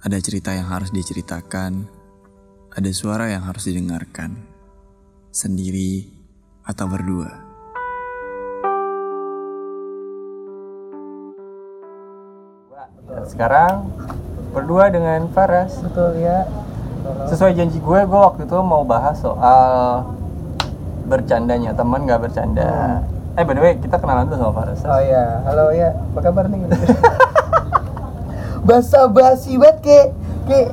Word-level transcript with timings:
Ada 0.00 0.16
cerita 0.16 0.56
yang 0.56 0.64
harus 0.72 0.88
diceritakan, 0.96 1.84
ada 2.72 2.88
suara 2.88 3.28
yang 3.28 3.44
harus 3.44 3.68
didengarkan, 3.68 4.32
sendiri 5.28 6.08
atau 6.64 6.88
berdua. 6.88 7.28
Sekarang 13.28 13.92
berdua 14.56 14.88
dengan 14.88 15.28
Faras. 15.36 15.76
Betul 15.84 16.16
ya. 16.16 16.48
Sesuai 17.28 17.52
janji 17.52 17.76
gue, 17.76 18.00
gue 18.00 18.20
waktu 18.24 18.48
itu 18.48 18.56
mau 18.64 18.80
bahas 18.88 19.20
soal 19.20 20.00
bercandanya 21.12 21.76
teman 21.76 22.08
nggak 22.08 22.24
bercanda. 22.24 23.04
Eh 23.36 23.44
by 23.44 23.52
the 23.52 23.60
way, 23.60 23.76
kita 23.76 24.00
kenalan 24.00 24.32
dulu 24.32 24.48
sama 24.48 24.52
Faras. 24.64 24.80
Oh 24.80 25.00
iya, 25.04 25.44
halo 25.44 25.76
ya, 25.76 25.92
apa 25.92 26.20
kabar 26.24 26.48
nih? 26.48 26.64
Basa 28.70 29.10
basi 29.10 29.58
banget 29.58 29.78
kayak 29.82 30.06
kayak 30.46 30.68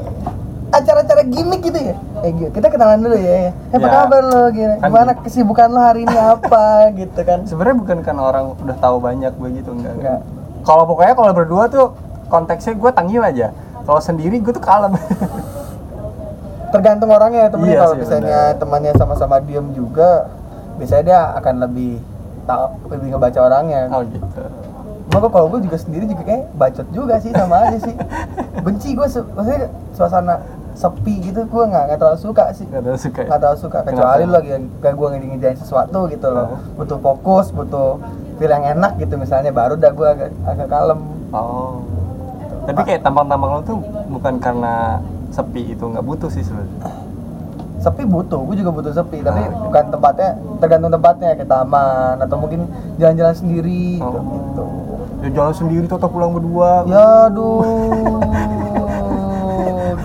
acara-acara 0.67 1.21
gimmick 1.25 1.61
gitu 1.63 1.79
ya. 1.81 1.95
Eh 2.21 2.31
gitu. 2.31 2.49
kita 2.51 2.67
kenalan 2.67 3.01
dulu 3.01 3.17
ya. 3.17 3.49
Eh, 3.49 3.51
apa 3.71 3.81
Ya. 3.81 3.93
kabar 3.97 4.21
lo? 4.21 4.41
Gini. 4.51 4.75
Kan 4.77 4.85
Gimana 4.85 5.11
gitu. 5.11 5.21
kesibukan 5.25 5.67
lo 5.67 5.79
hari 5.79 6.05
ini 6.05 6.17
apa 6.35 6.65
gitu 6.93 7.19
kan? 7.23 7.39
Sebenarnya 7.49 7.77
bukan 7.79 7.97
karena 8.03 8.21
orang 8.21 8.45
udah 8.53 8.77
tahu 8.77 8.97
banyak 8.99 9.33
begitu 9.35 9.73
enggak. 9.73 9.93
Enggak. 9.97 10.19
Kalau 10.61 10.83
pokoknya 10.85 11.13
kalau 11.15 11.31
berdua 11.33 11.63
tuh 11.65 11.85
konteksnya 12.27 12.75
gue 12.75 12.91
tanggil 12.91 13.21
aja. 13.23 13.47
Kalau 13.81 13.97
sendiri 13.97 14.37
gue 14.37 14.51
tuh 14.51 14.61
kalem. 14.61 14.93
Tergantung 16.75 17.09
orangnya 17.09 17.47
ya 17.47 17.49
temennya. 17.49 17.71
Iya 17.71 17.79
Kalau 17.79 17.95
misalnya 17.95 18.39
temannya 18.59 18.91
sama-sama 18.99 19.39
diem 19.39 19.71
juga, 19.71 20.27
biasanya 20.75 21.03
dia 21.03 21.19
akan 21.39 21.55
lebih 21.63 22.03
tahu 22.43 22.63
lebih 22.91 23.07
ngebaca 23.15 23.39
orangnya. 23.41 23.81
oh 23.87 24.03
gitu. 24.03 24.43
Gua 25.09 25.29
kalau 25.29 25.47
gue 25.49 25.59
juga 25.61 25.77
sendiri 25.77 26.05
juga 26.05 26.23
kayak 26.23 26.43
bacot 26.53 26.87
juga 26.91 27.15
sih 27.17 27.31
sama 27.31 27.55
aja 27.63 27.77
sih. 27.79 27.95
Benci 28.59 28.89
gue, 28.91 29.07
maksudnya 29.07 29.65
suasana 29.91 30.35
sepi 30.73 31.13
gitu 31.23 31.41
gue 31.43 31.63
nggak 31.65 31.83
nggak 31.87 31.97
terlalu 31.97 32.19
suka 32.21 32.43
sih. 32.51 32.65
Gak 32.65 32.81
ada 32.81 32.93
suka. 32.95 33.19
ya? 33.19 33.25
nggak 33.25 33.39
terlalu 33.39 33.59
suka 33.59 33.77
kecuali 33.81 33.97
Kenapa? 34.19 34.29
lo 34.29 34.35
lagi 34.35 34.49
kayak 34.77 34.95
gue 34.95 35.07
ngerjain 35.09 35.57
sesuatu 35.57 35.99
gitu 36.07 36.27
loh 36.29 36.47
Oh. 36.47 36.57
butuh 36.77 36.99
fokus 36.99 37.45
butuh 37.49 37.97
feel 38.37 38.51
yang 38.51 38.65
enak 38.67 38.93
gitu 38.97 39.15
misalnya 39.15 39.49
baru 39.49 39.73
dah 39.73 39.89
gue 39.89 40.07
agak, 40.07 40.29
agak 40.45 40.67
kalem 40.67 40.99
Oh. 41.27 41.81
Tapi 42.63 42.79
kayak 42.83 43.01
tampang-tampang 43.01 43.51
lo 43.51 43.61
tuh 43.63 43.79
bukan 44.07 44.37
karena 44.37 45.01
sepi 45.29 45.71
itu 45.71 45.83
nggak 45.83 46.03
butuh 46.03 46.29
sih 46.29 46.39
sebenarnya. 46.41 46.93
sepi 47.79 48.03
butuh 48.03 48.41
gue 48.43 48.55
juga 48.55 48.69
butuh 48.71 48.91
sepi 48.91 49.21
tapi 49.21 49.39
Ah. 49.39 49.49
bukan 49.59 49.83
tempatnya 49.87 50.29
tergantung 50.57 50.91
tempatnya 50.91 51.29
kayak 51.33 51.47
taman 51.47 52.15
atau 52.19 52.35
mungkin 52.35 52.69
jalan-jalan 52.95 53.33
sendiri 53.33 53.97
Oh. 53.97 54.13
gitu 54.13 54.65
Ya 55.25 55.29
jalan 55.33 55.53
sendiri 55.53 55.85
atau 55.89 56.09
pulang 56.09 56.31
berdua. 56.31 56.85
ya 56.85 57.27
aduh 57.31 57.65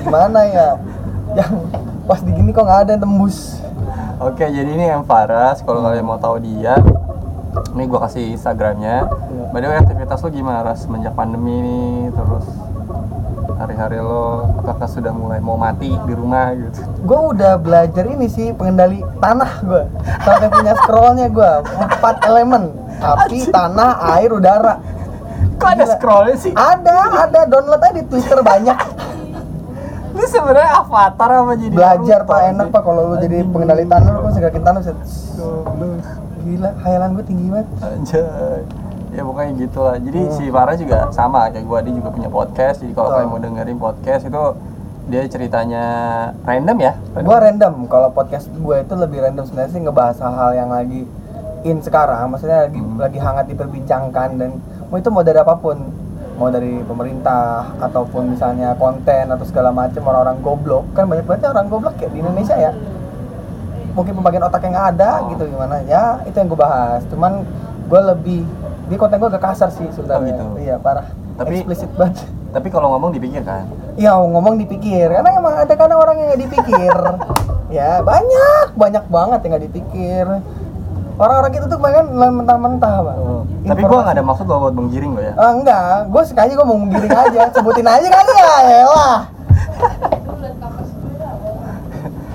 gimana 0.02 0.40
ya 0.48 0.68
yang 1.36 1.52
pas 2.08 2.20
di 2.20 2.32
gini 2.32 2.50
kok 2.50 2.64
nggak 2.64 2.80
ada 2.88 2.90
yang 2.96 3.02
tembus 3.04 3.60
Oke, 4.22 4.46
jadi 4.46 4.70
ini 4.70 4.86
yang 4.86 5.02
Faras. 5.02 5.66
Kalau 5.66 5.82
kalian 5.82 6.06
mau 6.06 6.14
tahu 6.14 6.38
dia, 6.38 6.78
ini 7.74 7.90
gua 7.90 8.06
kasih 8.06 8.38
Instagramnya. 8.38 9.10
Iya. 9.10 9.44
By 9.50 9.58
the 9.58 9.66
way, 9.66 9.82
aktivitas 9.82 10.22
lo 10.22 10.30
gimana 10.30 10.62
Ras 10.62 10.86
semenjak 10.86 11.10
pandemi 11.18 11.58
ini? 11.58 11.82
Terus 12.14 12.46
hari-hari 13.58 13.98
lo 13.98 14.46
apakah 14.62 14.86
sudah 14.86 15.10
mulai 15.10 15.42
mau 15.42 15.54
mati 15.54 15.90
di 15.90 16.12
rumah 16.14 16.50
gitu? 16.50 16.82
gue 17.06 17.20
udah 17.30 17.54
belajar 17.62 18.02
ini 18.10 18.26
sih 18.26 18.50
pengendali 18.50 19.06
tanah 19.22 19.62
gue 19.62 19.86
sampai 20.26 20.50
punya 20.50 20.74
scrollnya 20.82 21.26
gue 21.30 21.50
empat 21.78 22.26
elemen 22.26 22.74
api 22.98 23.46
tanah 23.54 24.18
air 24.18 24.34
udara 24.34 24.82
Kok 25.62 25.70
ada 25.70 25.84
scrollnya 25.88 26.36
sih? 26.36 26.52
ada 26.52 26.94
ada 27.22 27.40
download 27.46 27.78
aja 27.80 27.92
di 27.92 28.04
twitter 28.04 28.38
banyak 28.40 28.78
Lu 30.12 30.24
sebenarnya 30.26 30.76
avatar 30.76 31.30
apa 31.38 31.52
jadi? 31.54 31.72
belajar 31.72 32.20
pak 32.22 32.38
enak 32.50 32.66
pak 32.68 32.82
kalau 32.82 33.02
lu 33.08 33.16
jadi 33.16 33.46
pengendali 33.46 33.86
tanah 33.86 34.12
lu 34.12 34.28
gerakin 34.28 34.60
tanah 34.60 34.80
bisa 34.82 34.92
gila 36.42 36.70
khayalan 36.76 37.08
gue 37.14 37.24
tinggi 37.24 37.46
banget 37.48 37.68
Anjay. 37.80 38.60
Ya 39.10 39.22
pokoknya 39.22 39.52
gitu 39.58 39.78
lah. 39.78 39.96
Jadi 39.98 40.20
Hmm. 40.22 40.32
si 40.32 40.44
Farah 40.48 40.72
juga 40.74 40.96
sama 41.10 41.46
kayak 41.46 41.62
gua 41.62 41.78
dia 41.80 41.92
juga 41.92 42.08
punya 42.08 42.26
podcast. 42.26 42.80
Jadi 42.80 42.92
kalau 42.92 43.12
kalian 43.12 43.28
mau 43.28 43.36
dengerin 43.38 43.76
podcast 43.76 44.22
itu 44.24 44.42
dia 45.04 45.22
ceritanya 45.26 45.84
random 46.42 46.78
ya. 46.78 46.92
gue 47.14 47.36
random 47.38 47.74
kalau 47.86 48.08
podcast 48.08 48.48
gue 48.48 48.76
itu 48.78 48.94
lebih 48.94 49.18
random 49.20 49.44
sebenarnya 49.44 49.70
sih 49.70 49.80
ngebahas 49.80 50.16
hal-hal 50.16 50.50
yang 50.54 50.70
lagi 50.70 51.04
in 51.62 51.78
sekarang 51.78 52.24
maksudnya 52.26 52.64
lagi 52.64 52.78
Hmm. 52.78 52.96
lagi 52.96 53.18
hangat 53.18 53.46
diperbincangkan 53.46 54.28
dan 54.34 54.50
mau 54.92 55.00
itu 55.00 55.08
mau 55.08 55.24
dari 55.24 55.40
apa 55.40 55.56
pun. 55.56 55.80
Mau 56.36 56.52
dari 56.52 56.84
pemerintah 56.84 57.72
ataupun 57.80 58.36
misalnya 58.36 58.76
konten 58.76 59.32
atau 59.32 59.44
segala 59.48 59.72
macam 59.72 60.04
orang-orang 60.04 60.36
goblok. 60.44 60.84
Kan 60.92 61.08
banyak 61.08 61.24
banget 61.24 61.48
orang 61.48 61.72
goblok 61.72 61.96
ya 61.96 62.12
di 62.12 62.20
Indonesia 62.20 62.52
ya. 62.60 62.76
Mungkin 63.96 64.12
pembagian 64.20 64.44
otak 64.44 64.68
yang 64.68 64.76
ada 64.76 65.24
gitu 65.32 65.48
gimana. 65.48 65.80
Ya 65.88 66.20
itu 66.28 66.36
yang 66.36 66.52
gue 66.52 66.60
bahas. 66.60 67.00
Cuman 67.08 67.48
gue 67.88 68.00
lebih 68.04 68.44
di 68.92 68.94
konten 69.00 69.16
gue 69.16 69.32
agak 69.32 69.48
kasar 69.48 69.72
sih 69.72 69.88
sebenarnya. 69.96 70.36
Oh, 70.36 70.52
gitu. 70.60 70.68
iya 70.68 70.76
parah. 70.76 71.08
Tapi- 71.40 71.64
eksplisit 71.64 71.88
banget. 71.96 72.28
Tapi 72.52 72.68
kalau 72.68 72.92
ngomong 72.92 73.16
dipikir 73.16 73.40
kan. 73.40 73.64
Ya 73.96 74.12
ngomong 74.12 74.60
dipikir, 74.60 75.08
karena 75.08 75.36
emang 75.36 75.56
ada 75.56 75.72
kadang 75.72 76.00
orang 76.00 76.20
yang 76.20 76.28
nggak 76.32 76.42
dipikir. 76.48 76.96
ya 77.80 78.04
banyak, 78.04 78.76
banyak 78.76 79.04
banget 79.08 79.38
yang 79.40 79.50
nggak 79.56 79.64
dipikir. 79.72 80.26
Orang-orang 81.20 81.52
itu 81.52 81.66
tuh 81.68 81.76
kebanyakan 81.76 82.06
mentah-mentah, 82.40 82.94
bang. 83.04 83.18
Tapi 83.68 83.80
gua 83.84 83.98
nggak 84.02 84.16
ada 84.16 84.24
maksud 84.24 84.44
lo 84.48 84.56
buat 84.68 84.74
menggiring 84.74 85.12
lo 85.12 85.20
ya. 85.22 85.32
Ah, 85.36 85.52
enggak, 85.54 86.08
gue 86.08 86.22
sekali 86.24 86.50
gue 86.56 86.66
mau 86.66 86.78
menggiring 86.80 87.12
aja, 87.14 87.42
sebutin 87.52 87.86
aja 87.86 88.06
kali 88.08 88.32
ya, 88.34 88.54
elah. 88.82 89.18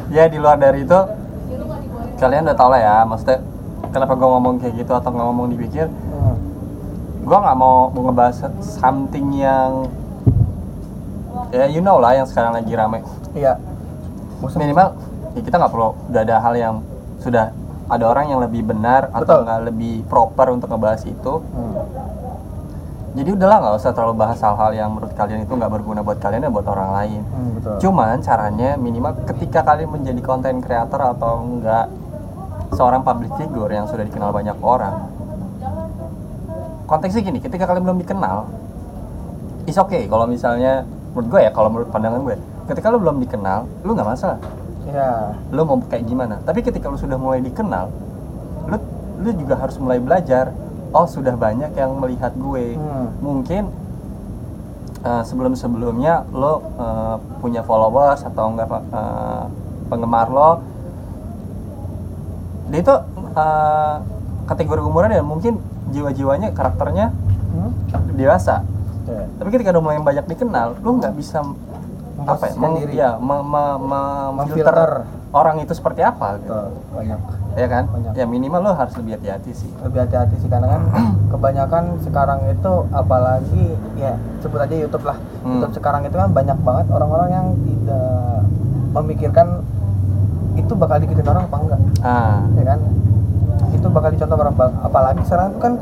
Ya 0.08 0.24
di 0.32 0.38
luar 0.40 0.56
dari 0.56 0.88
itu 0.88 1.00
kalian 2.18 2.48
udah 2.48 2.58
tau 2.58 2.70
lah 2.72 2.80
ya. 2.80 2.96
Maksudnya 3.04 3.44
kenapa 3.92 4.14
gua 4.16 4.40
ngomong 4.40 4.58
kayak 4.64 4.74
gitu 4.82 4.94
atau 4.96 5.10
nggak 5.12 5.28
ngomong 5.30 5.48
dipikir? 5.52 5.92
Hmm. 5.92 6.38
Gua 7.28 7.38
nggak 7.44 7.58
mau 7.60 7.92
mau 7.92 8.02
ngebahas 8.08 8.50
something 8.64 9.36
yang 9.36 9.92
ya 11.52 11.68
you 11.68 11.84
know 11.84 12.00
lah 12.00 12.16
yang 12.16 12.26
sekarang 12.26 12.56
lagi 12.56 12.72
rame. 12.72 13.04
Iya. 13.36 13.60
Minimal 14.38 14.96
ya 15.36 15.42
kita 15.44 15.56
nggak 15.60 15.72
perlu 15.76 15.92
udah 16.08 16.22
ada 16.24 16.36
hal 16.40 16.54
yang 16.56 16.76
sudah 17.20 17.52
ada 17.88 18.06
orang 18.08 18.26
yang 18.32 18.40
lebih 18.44 18.68
benar 18.68 19.08
atau 19.16 19.40
Betul. 19.40 19.46
nggak 19.48 19.60
lebih 19.72 19.96
proper 20.12 20.48
untuk 20.52 20.68
ngebahas 20.68 21.02
itu. 21.08 21.34
Hmm. 21.40 21.74
Jadi 23.18 23.30
udahlah 23.34 23.58
nggak 23.64 23.76
usah 23.82 23.92
terlalu 23.98 24.16
bahas 24.22 24.38
hal-hal 24.44 24.72
yang 24.78 24.90
menurut 24.94 25.10
kalian 25.18 25.42
itu 25.48 25.54
nggak 25.58 25.72
berguna 25.74 26.06
buat 26.06 26.22
kalian 26.22 26.46
dan 26.46 26.52
buat 26.54 26.68
orang 26.70 26.90
lain. 27.02 27.22
Hmm, 27.26 27.50
betul. 27.58 27.76
Cuman 27.88 28.22
caranya 28.22 28.70
minimal 28.78 29.12
ketika 29.26 29.66
kalian 29.66 29.90
menjadi 29.90 30.22
konten 30.22 30.62
creator 30.62 31.02
atau 31.02 31.42
enggak 31.42 31.90
seorang 32.76 33.02
public 33.02 33.32
figure 33.40 33.72
yang 33.72 33.88
sudah 33.88 34.04
dikenal 34.06 34.30
banyak 34.36 34.58
orang. 34.60 35.08
Konteksnya 36.88 37.24
gini, 37.24 37.40
ketika 37.44 37.68
kalian 37.68 37.84
belum 37.84 38.00
dikenal, 38.00 38.48
is 39.68 39.76
okay 39.76 40.08
kalau 40.08 40.24
misalnya 40.24 40.88
menurut 41.12 41.28
gue 41.28 41.42
ya, 41.44 41.52
kalau 41.52 41.68
menurut 41.74 41.90
pandangan 41.92 42.22
gue, 42.24 42.36
ketika 42.70 42.88
lu 42.92 43.00
belum 43.02 43.18
dikenal, 43.24 43.68
lu 43.84 43.92
nggak 43.96 44.08
masalah. 44.08 44.40
Ya. 44.88 45.36
Lu 45.52 45.62
mau 45.64 45.78
kayak 45.84 46.06
gimana? 46.06 46.40
Tapi 46.42 46.64
ketika 46.64 46.88
lu 46.88 46.96
sudah 46.96 47.16
mulai 47.16 47.40
dikenal, 47.40 47.92
lu 48.66 48.78
lu 49.20 49.30
juga 49.36 49.60
harus 49.60 49.76
mulai 49.78 50.00
belajar. 50.00 50.52
Oh, 50.96 51.04
sudah 51.04 51.36
banyak 51.36 51.76
yang 51.76 52.00
melihat 52.00 52.32
gue. 52.34 52.80
Hmm. 52.80 53.12
Mungkin 53.20 53.68
eh, 55.04 55.24
sebelum-sebelumnya 55.24 56.32
lo 56.32 56.64
eh, 56.80 57.16
punya 57.40 57.62
followers 57.62 58.24
atau 58.24 58.56
enggak 58.56 58.68
eh, 58.72 59.44
penggemar 59.88 60.28
lo 60.28 60.52
dia 62.68 62.84
itu 62.84 62.96
eh, 63.36 63.96
kategori 64.48 64.82
umurnya 64.84 65.20
dan 65.20 65.28
mungkin 65.28 65.60
jiwa-jiwanya 65.92 66.52
karakternya 66.52 67.12
Hmm? 67.48 67.72
dewasa 68.14 68.62
Ya. 69.08 69.24
tapi 69.40 69.56
ketika 69.56 69.72
udah 69.72 69.80
mulai 69.80 70.04
banyak 70.04 70.28
dikenal 70.28 70.84
lo 70.84 71.00
nggak 71.00 71.16
bisa 71.16 71.40
apa 72.20 72.44
ya, 72.44 72.54
meng, 72.56 72.74
ya 72.90 73.10
me- 73.16 73.46
me- 73.46 73.80
me- 73.80 74.30
Memfilter. 74.36 75.06
orang 75.30 75.60
itu 75.60 75.70
seperti 75.72 76.02
apa 76.02 76.40
gitu. 76.40 76.50
Betul, 76.50 76.66
banyak. 76.92 77.20
ya 77.54 77.68
kan 77.68 77.84
Banyak. 77.86 78.12
ya 78.14 78.26
minimal 78.26 78.62
lo 78.62 78.72
harus 78.72 78.94
lebih 78.96 79.12
hati-hati 79.14 79.52
sih 79.52 79.70
lebih 79.80 80.00
hati-hati 80.00 80.36
sih 80.36 80.46
karena 80.46 80.68
kan 80.68 80.82
kebanyakan 81.32 81.84
sekarang 82.00 82.40
itu 82.48 82.74
apalagi 82.92 83.66
ya 83.96 84.14
sebut 84.40 84.60
aja 84.60 84.76
YouTube 84.76 85.04
lah 85.04 85.18
Hmm. 85.42 85.58
YouTube 85.58 85.74
sekarang 85.76 86.02
itu 86.04 86.14
kan 86.14 86.30
banyak 86.30 86.58
banget 86.58 86.86
orang-orang 86.90 87.30
yang 87.30 87.48
tidak 87.60 88.42
memikirkan 88.92 89.48
itu 90.56 90.74
bakal 90.74 90.98
diikutin 90.98 91.26
orang 91.26 91.44
apa 91.46 91.58
enggak 91.60 91.82
ah 92.02 92.38
ya 92.52 92.64
kan 92.66 92.80
itu 93.70 93.88
bakal 93.88 94.10
dicontoh 94.10 94.38
orang 94.38 94.56
apalagi 94.80 95.22
sekarang 95.24 95.48
itu 95.50 95.60
kan 95.60 95.74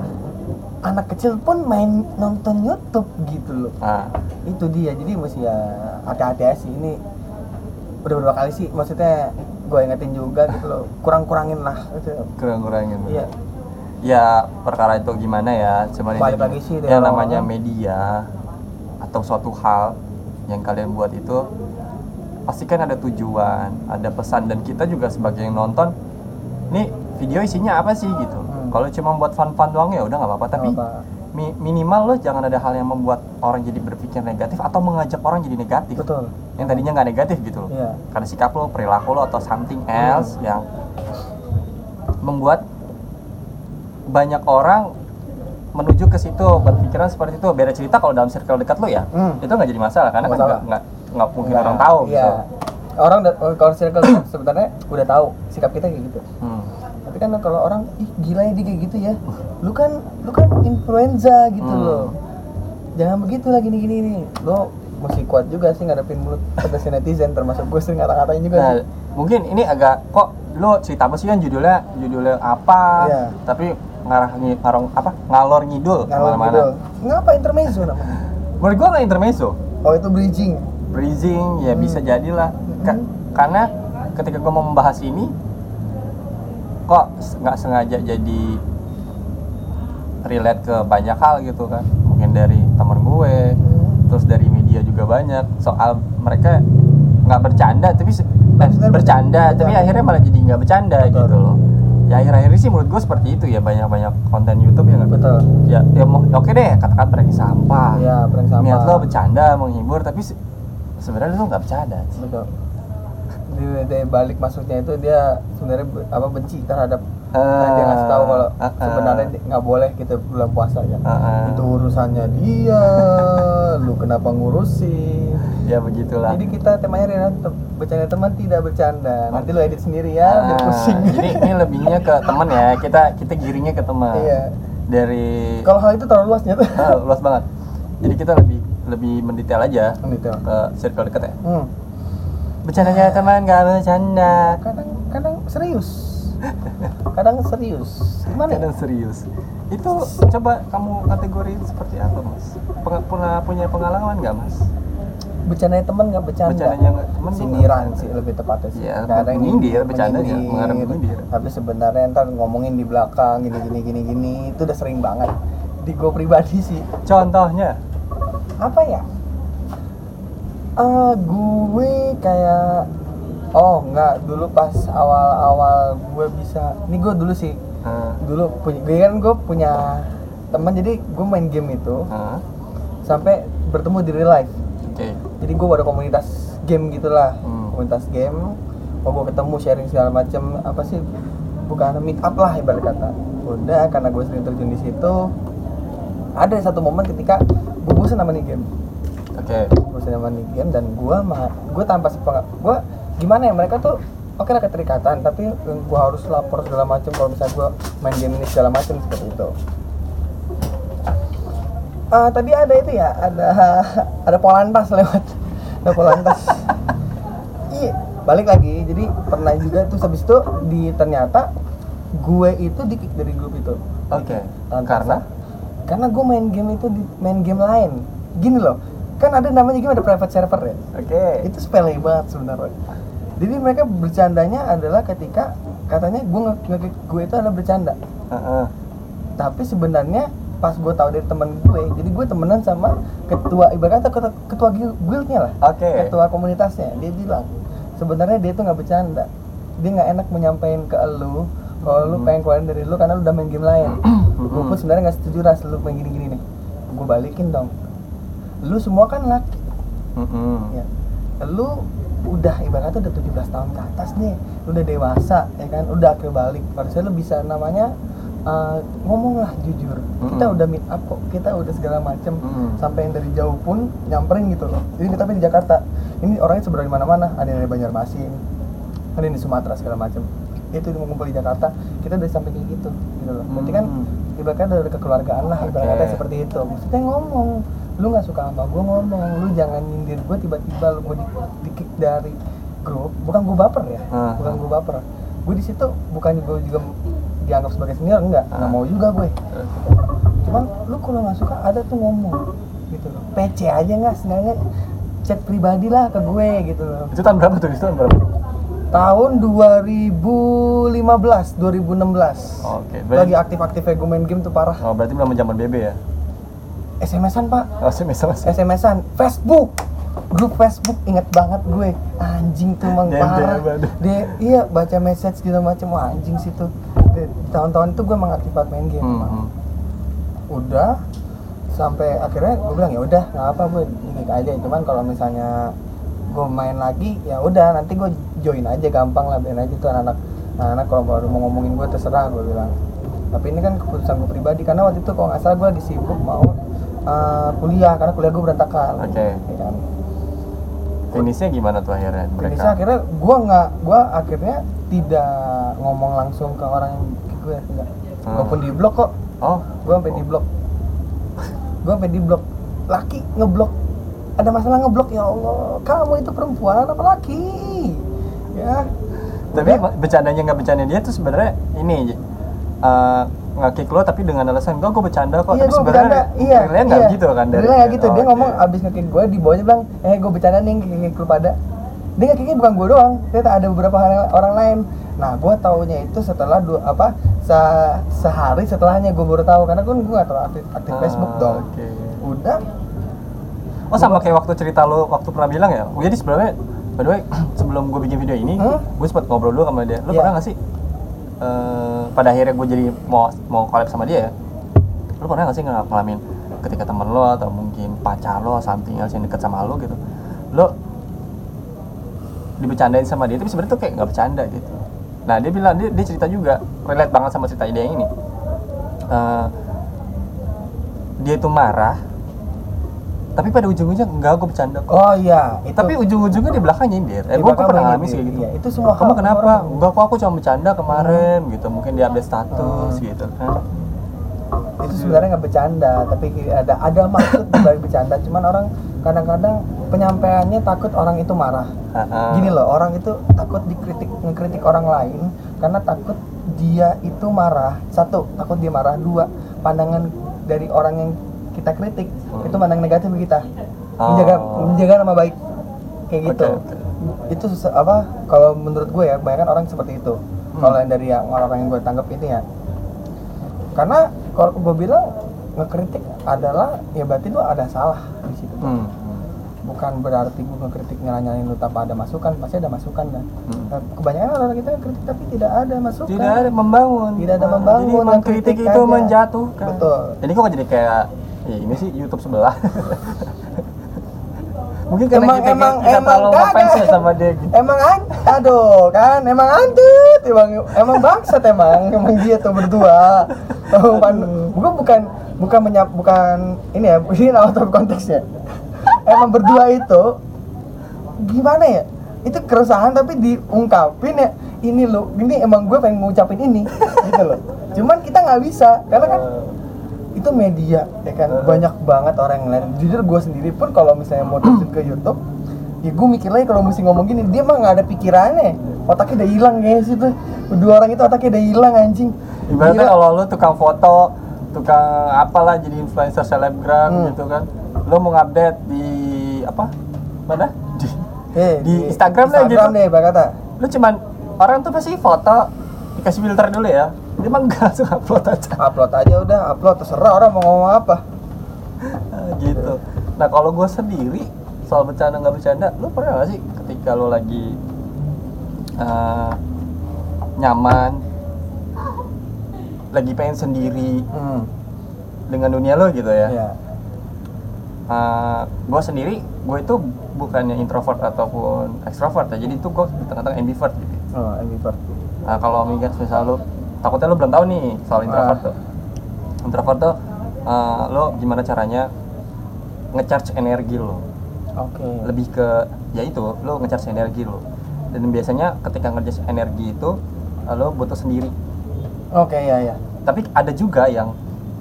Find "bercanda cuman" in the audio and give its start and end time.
437.84-438.44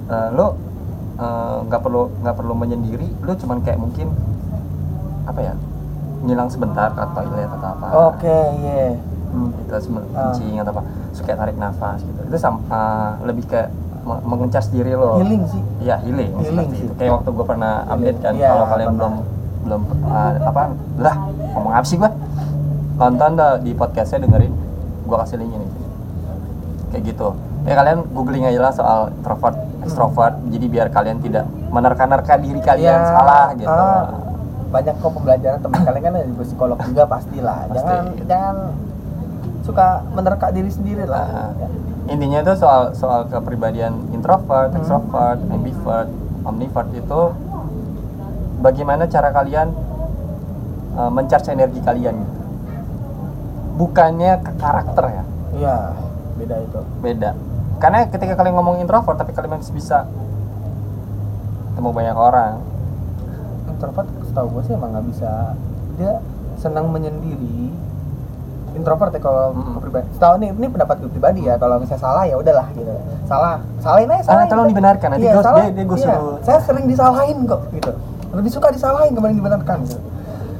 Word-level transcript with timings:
eh, 0.09 0.29
lo 0.33 0.57
nggak 1.15 1.79
perlu 1.79 2.11
nggak 2.19 2.35
perlu 2.35 2.51
menyendiri 2.51 3.07
lo 3.23 3.31
cuman 3.39 3.63
kayak 3.63 3.79
mungkin 3.79 4.11
apa 5.23 5.39
ya 5.39 5.53
ngilang 6.27 6.51
sebentar 6.51 6.91
ke 6.91 7.03
toilet 7.15 7.47
atau 7.47 7.69
apa. 7.71 7.85
Oke 8.11 8.37
iya. 8.59 8.99
Hmm, 9.31 9.51
itu 9.55 9.71
kencing 10.11 10.59
atau 10.59 10.71
apa 10.75 10.83
suka 11.15 11.31
tarik 11.33 11.55
nafas 11.55 11.99
gitu 12.01 12.19
itu 12.21 12.35
sam- 12.35 12.61
eh, 12.61 13.11
lebih 13.23 13.43
kayak 13.45 13.71
me- 14.01 14.23
mengecas 14.23 14.67
diri 14.67 14.91
lo 14.91 15.17
healing 15.17 15.43
sih 15.47 15.61
Iya 15.81 15.95
healing, 15.99 16.31
Healing 16.35 16.45
seperti 16.65 16.75
sih. 16.75 16.85
itu. 16.85 16.93
Kayak 16.95 17.11
waktu 17.15 17.29
gue 17.31 17.45
pernah 17.45 17.73
update 17.85 18.19
kan, 18.19 18.33
Iya, 18.33 18.49
kalau 18.49 18.65
kalian 18.67 18.89
belum 18.91 19.13
belum 19.61 19.81
uh, 20.03 20.31
apa 20.43 20.61
lah 20.97 21.15
ngomong 21.51 21.73
apa 21.73 21.85
sih 21.85 21.95
gue? 21.95 22.11
Nonton 22.95 23.29
dah 23.33 23.51
di 23.57 23.71
podcastnya 23.71 24.23
dengerin, 24.23 24.53
gue 25.03 25.17
kasih 25.19 25.37
linknya 25.37 25.59
nih. 25.59 25.71
Kayak 26.87 27.03
gitu. 27.07 27.27
Ya 27.63 27.73
kalian 27.75 27.99
googling 28.09 28.45
aja 28.45 28.59
lah 28.59 28.71
soal 28.71 28.99
introvert, 29.11 29.57
extrovert. 29.81 30.35
Jadi 30.47 30.65
biar 30.65 30.87
kalian 30.87 31.17
tidak 31.19 31.43
menerka-nerka 31.67 32.33
diri 32.35 32.57
kalian 32.59 32.93
Iya, 32.95 33.09
salah 33.11 33.45
gitu. 33.53 33.69
ah. 33.69 34.05
banyak 34.65 34.91
kok 34.93 35.07
pembelajaran 35.09 35.59
teman 35.61 35.79
kalian 35.81 36.01
kan 36.03 36.13
ada 36.15 36.33
psikolog 36.37 36.77
juga 36.83 37.03
pastilah 37.05 37.57
Pasti. 37.65 37.79
jangan 37.79 38.05
jangan 38.25 38.55
suka 39.65 39.85
menerka 40.07 40.49
diri 40.49 40.69
sendiri 40.69 41.03
lah 41.03 41.25
Nah, 41.25 41.49
Ya. 41.57 41.67
intinya 42.07 42.39
itu 42.39 42.53
soal 42.55 42.93
soal 42.93 43.25
kepribadian 43.25 43.97
introvert, 44.11 44.69
Hmm. 44.69 44.77
extrovert, 44.77 45.41
ambivert, 45.43 46.09
omnivert 46.41 46.89
itu 46.93 47.21
bagaimana 48.57 49.05
cara 49.05 49.29
kalian 49.31 49.73
uh, 50.93 51.09
mencharge 51.09 51.49
energi 51.49 51.81
kalian 51.81 52.13
gitu. 52.15 52.39
Bukannya 53.75 54.39
ke 54.39 54.51
karakter 54.55 55.05
ya, 55.11 55.23
iya 55.53 55.77
beda 56.35 56.55
itu 56.61 56.79
beda. 57.01 57.29
Karena 57.75 58.07
ketika 58.07 58.33
kalian 58.35 58.55
ngomong 58.55 58.79
introvert 58.79 59.17
tapi 59.17 59.33
kalian 59.33 59.57
masih 59.57 59.73
bisa 59.73 60.05
ketemu 61.69 61.89
banyak 61.91 62.15
orang. 62.15 62.55
introvert 63.67 64.07
setahu 64.23 64.47
gue 64.55 64.63
sih 64.63 64.73
emang 64.73 64.87
nggak 64.89 65.07
bisa 65.09 65.51
dia 65.97 66.23
senang 66.55 66.87
menyendiri 66.87 67.54
introvert 68.75 69.09
ya 69.09 69.19
kalau 69.19 69.45
Mm-mm. 69.51 69.79
pribadi 69.79 70.05
setahu 70.11 70.33
ini 70.37 70.47
ini 70.51 70.67
pendapat 70.67 70.95
gue 70.97 71.09
pribadi 71.09 71.41
ya 71.41 71.55
kalau 71.55 71.75
misalnya 71.77 72.01
salah 72.01 72.23
ya 72.23 72.35
udahlah 72.35 72.67
gitu 72.71 72.91
salah 73.25 73.57
salahin 73.79 74.07
aja 74.07 74.17
Ah, 74.17 74.25
salahin 74.25 74.47
tolong 74.47 74.67
dibenarkan, 74.67 75.07
nanti 75.09 75.23
iya, 75.23 75.33
gua- 75.33 75.41
salah, 75.41 75.61
dia- 75.63 75.73
dia 75.73 75.85
gua 75.85 75.97
iya. 75.97 76.05
suruh- 76.05 76.39
saya 76.41 76.59
sering 76.61 76.85
disalahin 76.85 77.37
kok 77.43 77.61
gitu 77.71 77.91
lebih 78.31 78.51
suka 78.51 78.67
disalahin 78.69 79.11
kemarin 79.11 79.35
dibenarkan 79.35 79.77
gitu. 79.83 79.97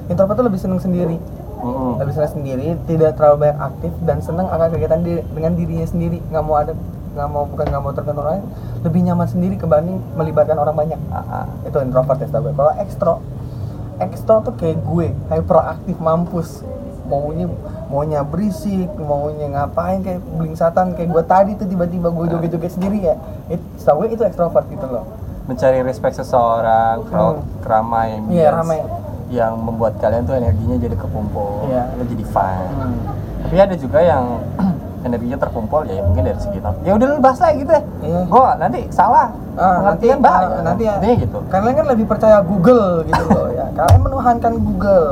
introvert 0.08 0.36
tuh 0.36 0.46
lebih 0.46 0.58
seneng 0.58 0.80
sendiri 0.80 1.18
Mm-mm. 1.58 1.98
lebih 1.98 2.14
senang 2.14 2.32
sendiri 2.32 2.68
tidak 2.86 3.14
terlalu 3.14 3.36
banyak 3.42 3.58
aktif 3.60 3.92
dan 4.02 4.18
senang 4.20 4.48
akan 4.48 4.68
kegiatan 4.70 5.00
di- 5.00 5.26
dengan 5.30 5.52
dirinya 5.54 5.86
sendiri 5.86 6.24
nggak 6.26 6.42
mau 6.42 6.56
ada 6.56 6.74
nggak 7.12 7.28
mau 7.28 7.44
bukan 7.46 7.66
nggak 7.66 7.82
mau 7.82 7.92
tergantung 7.92 8.22
orang 8.22 8.34
lain 8.34 8.46
lebih 8.82 9.00
nyaman 9.02 9.26
sendiri 9.26 9.56
kebanding 9.56 9.98
melibatkan 10.14 10.56
orang 10.56 10.74
banyak 10.74 11.00
Ah, 11.10 11.24
ah. 11.34 11.46
itu 11.64 11.78
introvert 11.78 12.18
ya 12.18 12.28
setahu 12.28 12.44
gue 12.44 12.54
kalau 12.54 12.72
ekstro 12.78 13.14
ekstro 13.98 14.36
tuh 14.42 14.54
kayak 14.54 14.78
gue 14.82 15.08
hyperaktif 15.30 15.96
mampus 15.98 16.62
maunya 17.06 17.48
maunya 17.86 18.22
berisik 18.22 18.90
maunya 18.98 19.48
ngapain 19.48 20.02
kayak 20.02 20.22
blingsatan 20.32 20.94
kayak 20.94 21.10
gue 21.10 21.24
tadi 21.24 21.52
tuh 21.54 21.66
tiba-tiba 21.66 22.10
gue 22.10 22.26
joget-joget 22.28 22.72
sendiri 22.72 23.00
ya 23.04 23.16
itu 23.48 23.62
gue 23.78 24.08
itu 24.10 24.24
ekstrovert 24.24 24.66
gitu 24.68 24.86
loh 24.86 25.06
mencari 25.46 25.86
respect 25.86 26.18
seseorang, 26.18 27.06
crowd, 27.06 27.38
Hmm. 27.38 27.62
keramai, 27.62 28.18
Iya, 28.26 28.50
ambience 28.50 28.58
ramai. 28.58 28.80
yang 29.30 29.54
membuat 29.56 29.94
kalian 29.96 30.26
tuh 30.26 30.34
energinya 30.34 30.74
jadi 30.76 30.98
kekumpul, 30.98 31.70
Iya. 31.70 31.94
lo 31.94 32.04
jadi 32.04 32.26
fun. 32.26 32.66
Tapi 33.46 33.56
ada 33.56 33.76
juga 33.78 34.02
yang 34.02 34.42
energinya 35.06 35.38
terkumpul 35.38 35.86
ya 35.86 36.02
mungkin 36.02 36.26
dari 36.26 36.40
segi 36.42 36.58
ya 36.82 36.92
udah 36.92 37.06
lu 37.06 37.22
bahas 37.22 37.38
lagi 37.38 37.62
gitu 37.62 37.72
ya. 37.72 37.82
Iya. 38.02 38.20
Gua 38.26 38.58
nanti 38.58 38.90
salah. 38.90 39.30
Ah, 39.54 39.86
nanti 39.86 40.10
pengertian 40.10 40.20
bahaya. 40.20 40.46
ah, 40.50 40.62
nanti 40.66 40.84
ya 40.84 40.94
Intinya 40.98 41.16
gitu. 41.22 41.38
kalian 41.48 41.74
kan 41.78 41.86
lebih 41.88 42.06
percaya 42.10 42.38
Google 42.42 43.06
gitu 43.06 43.24
loh 43.30 43.48
ya 43.54 43.66
kalian 43.78 44.02
menuhankan 44.02 44.54
Google 44.58 45.08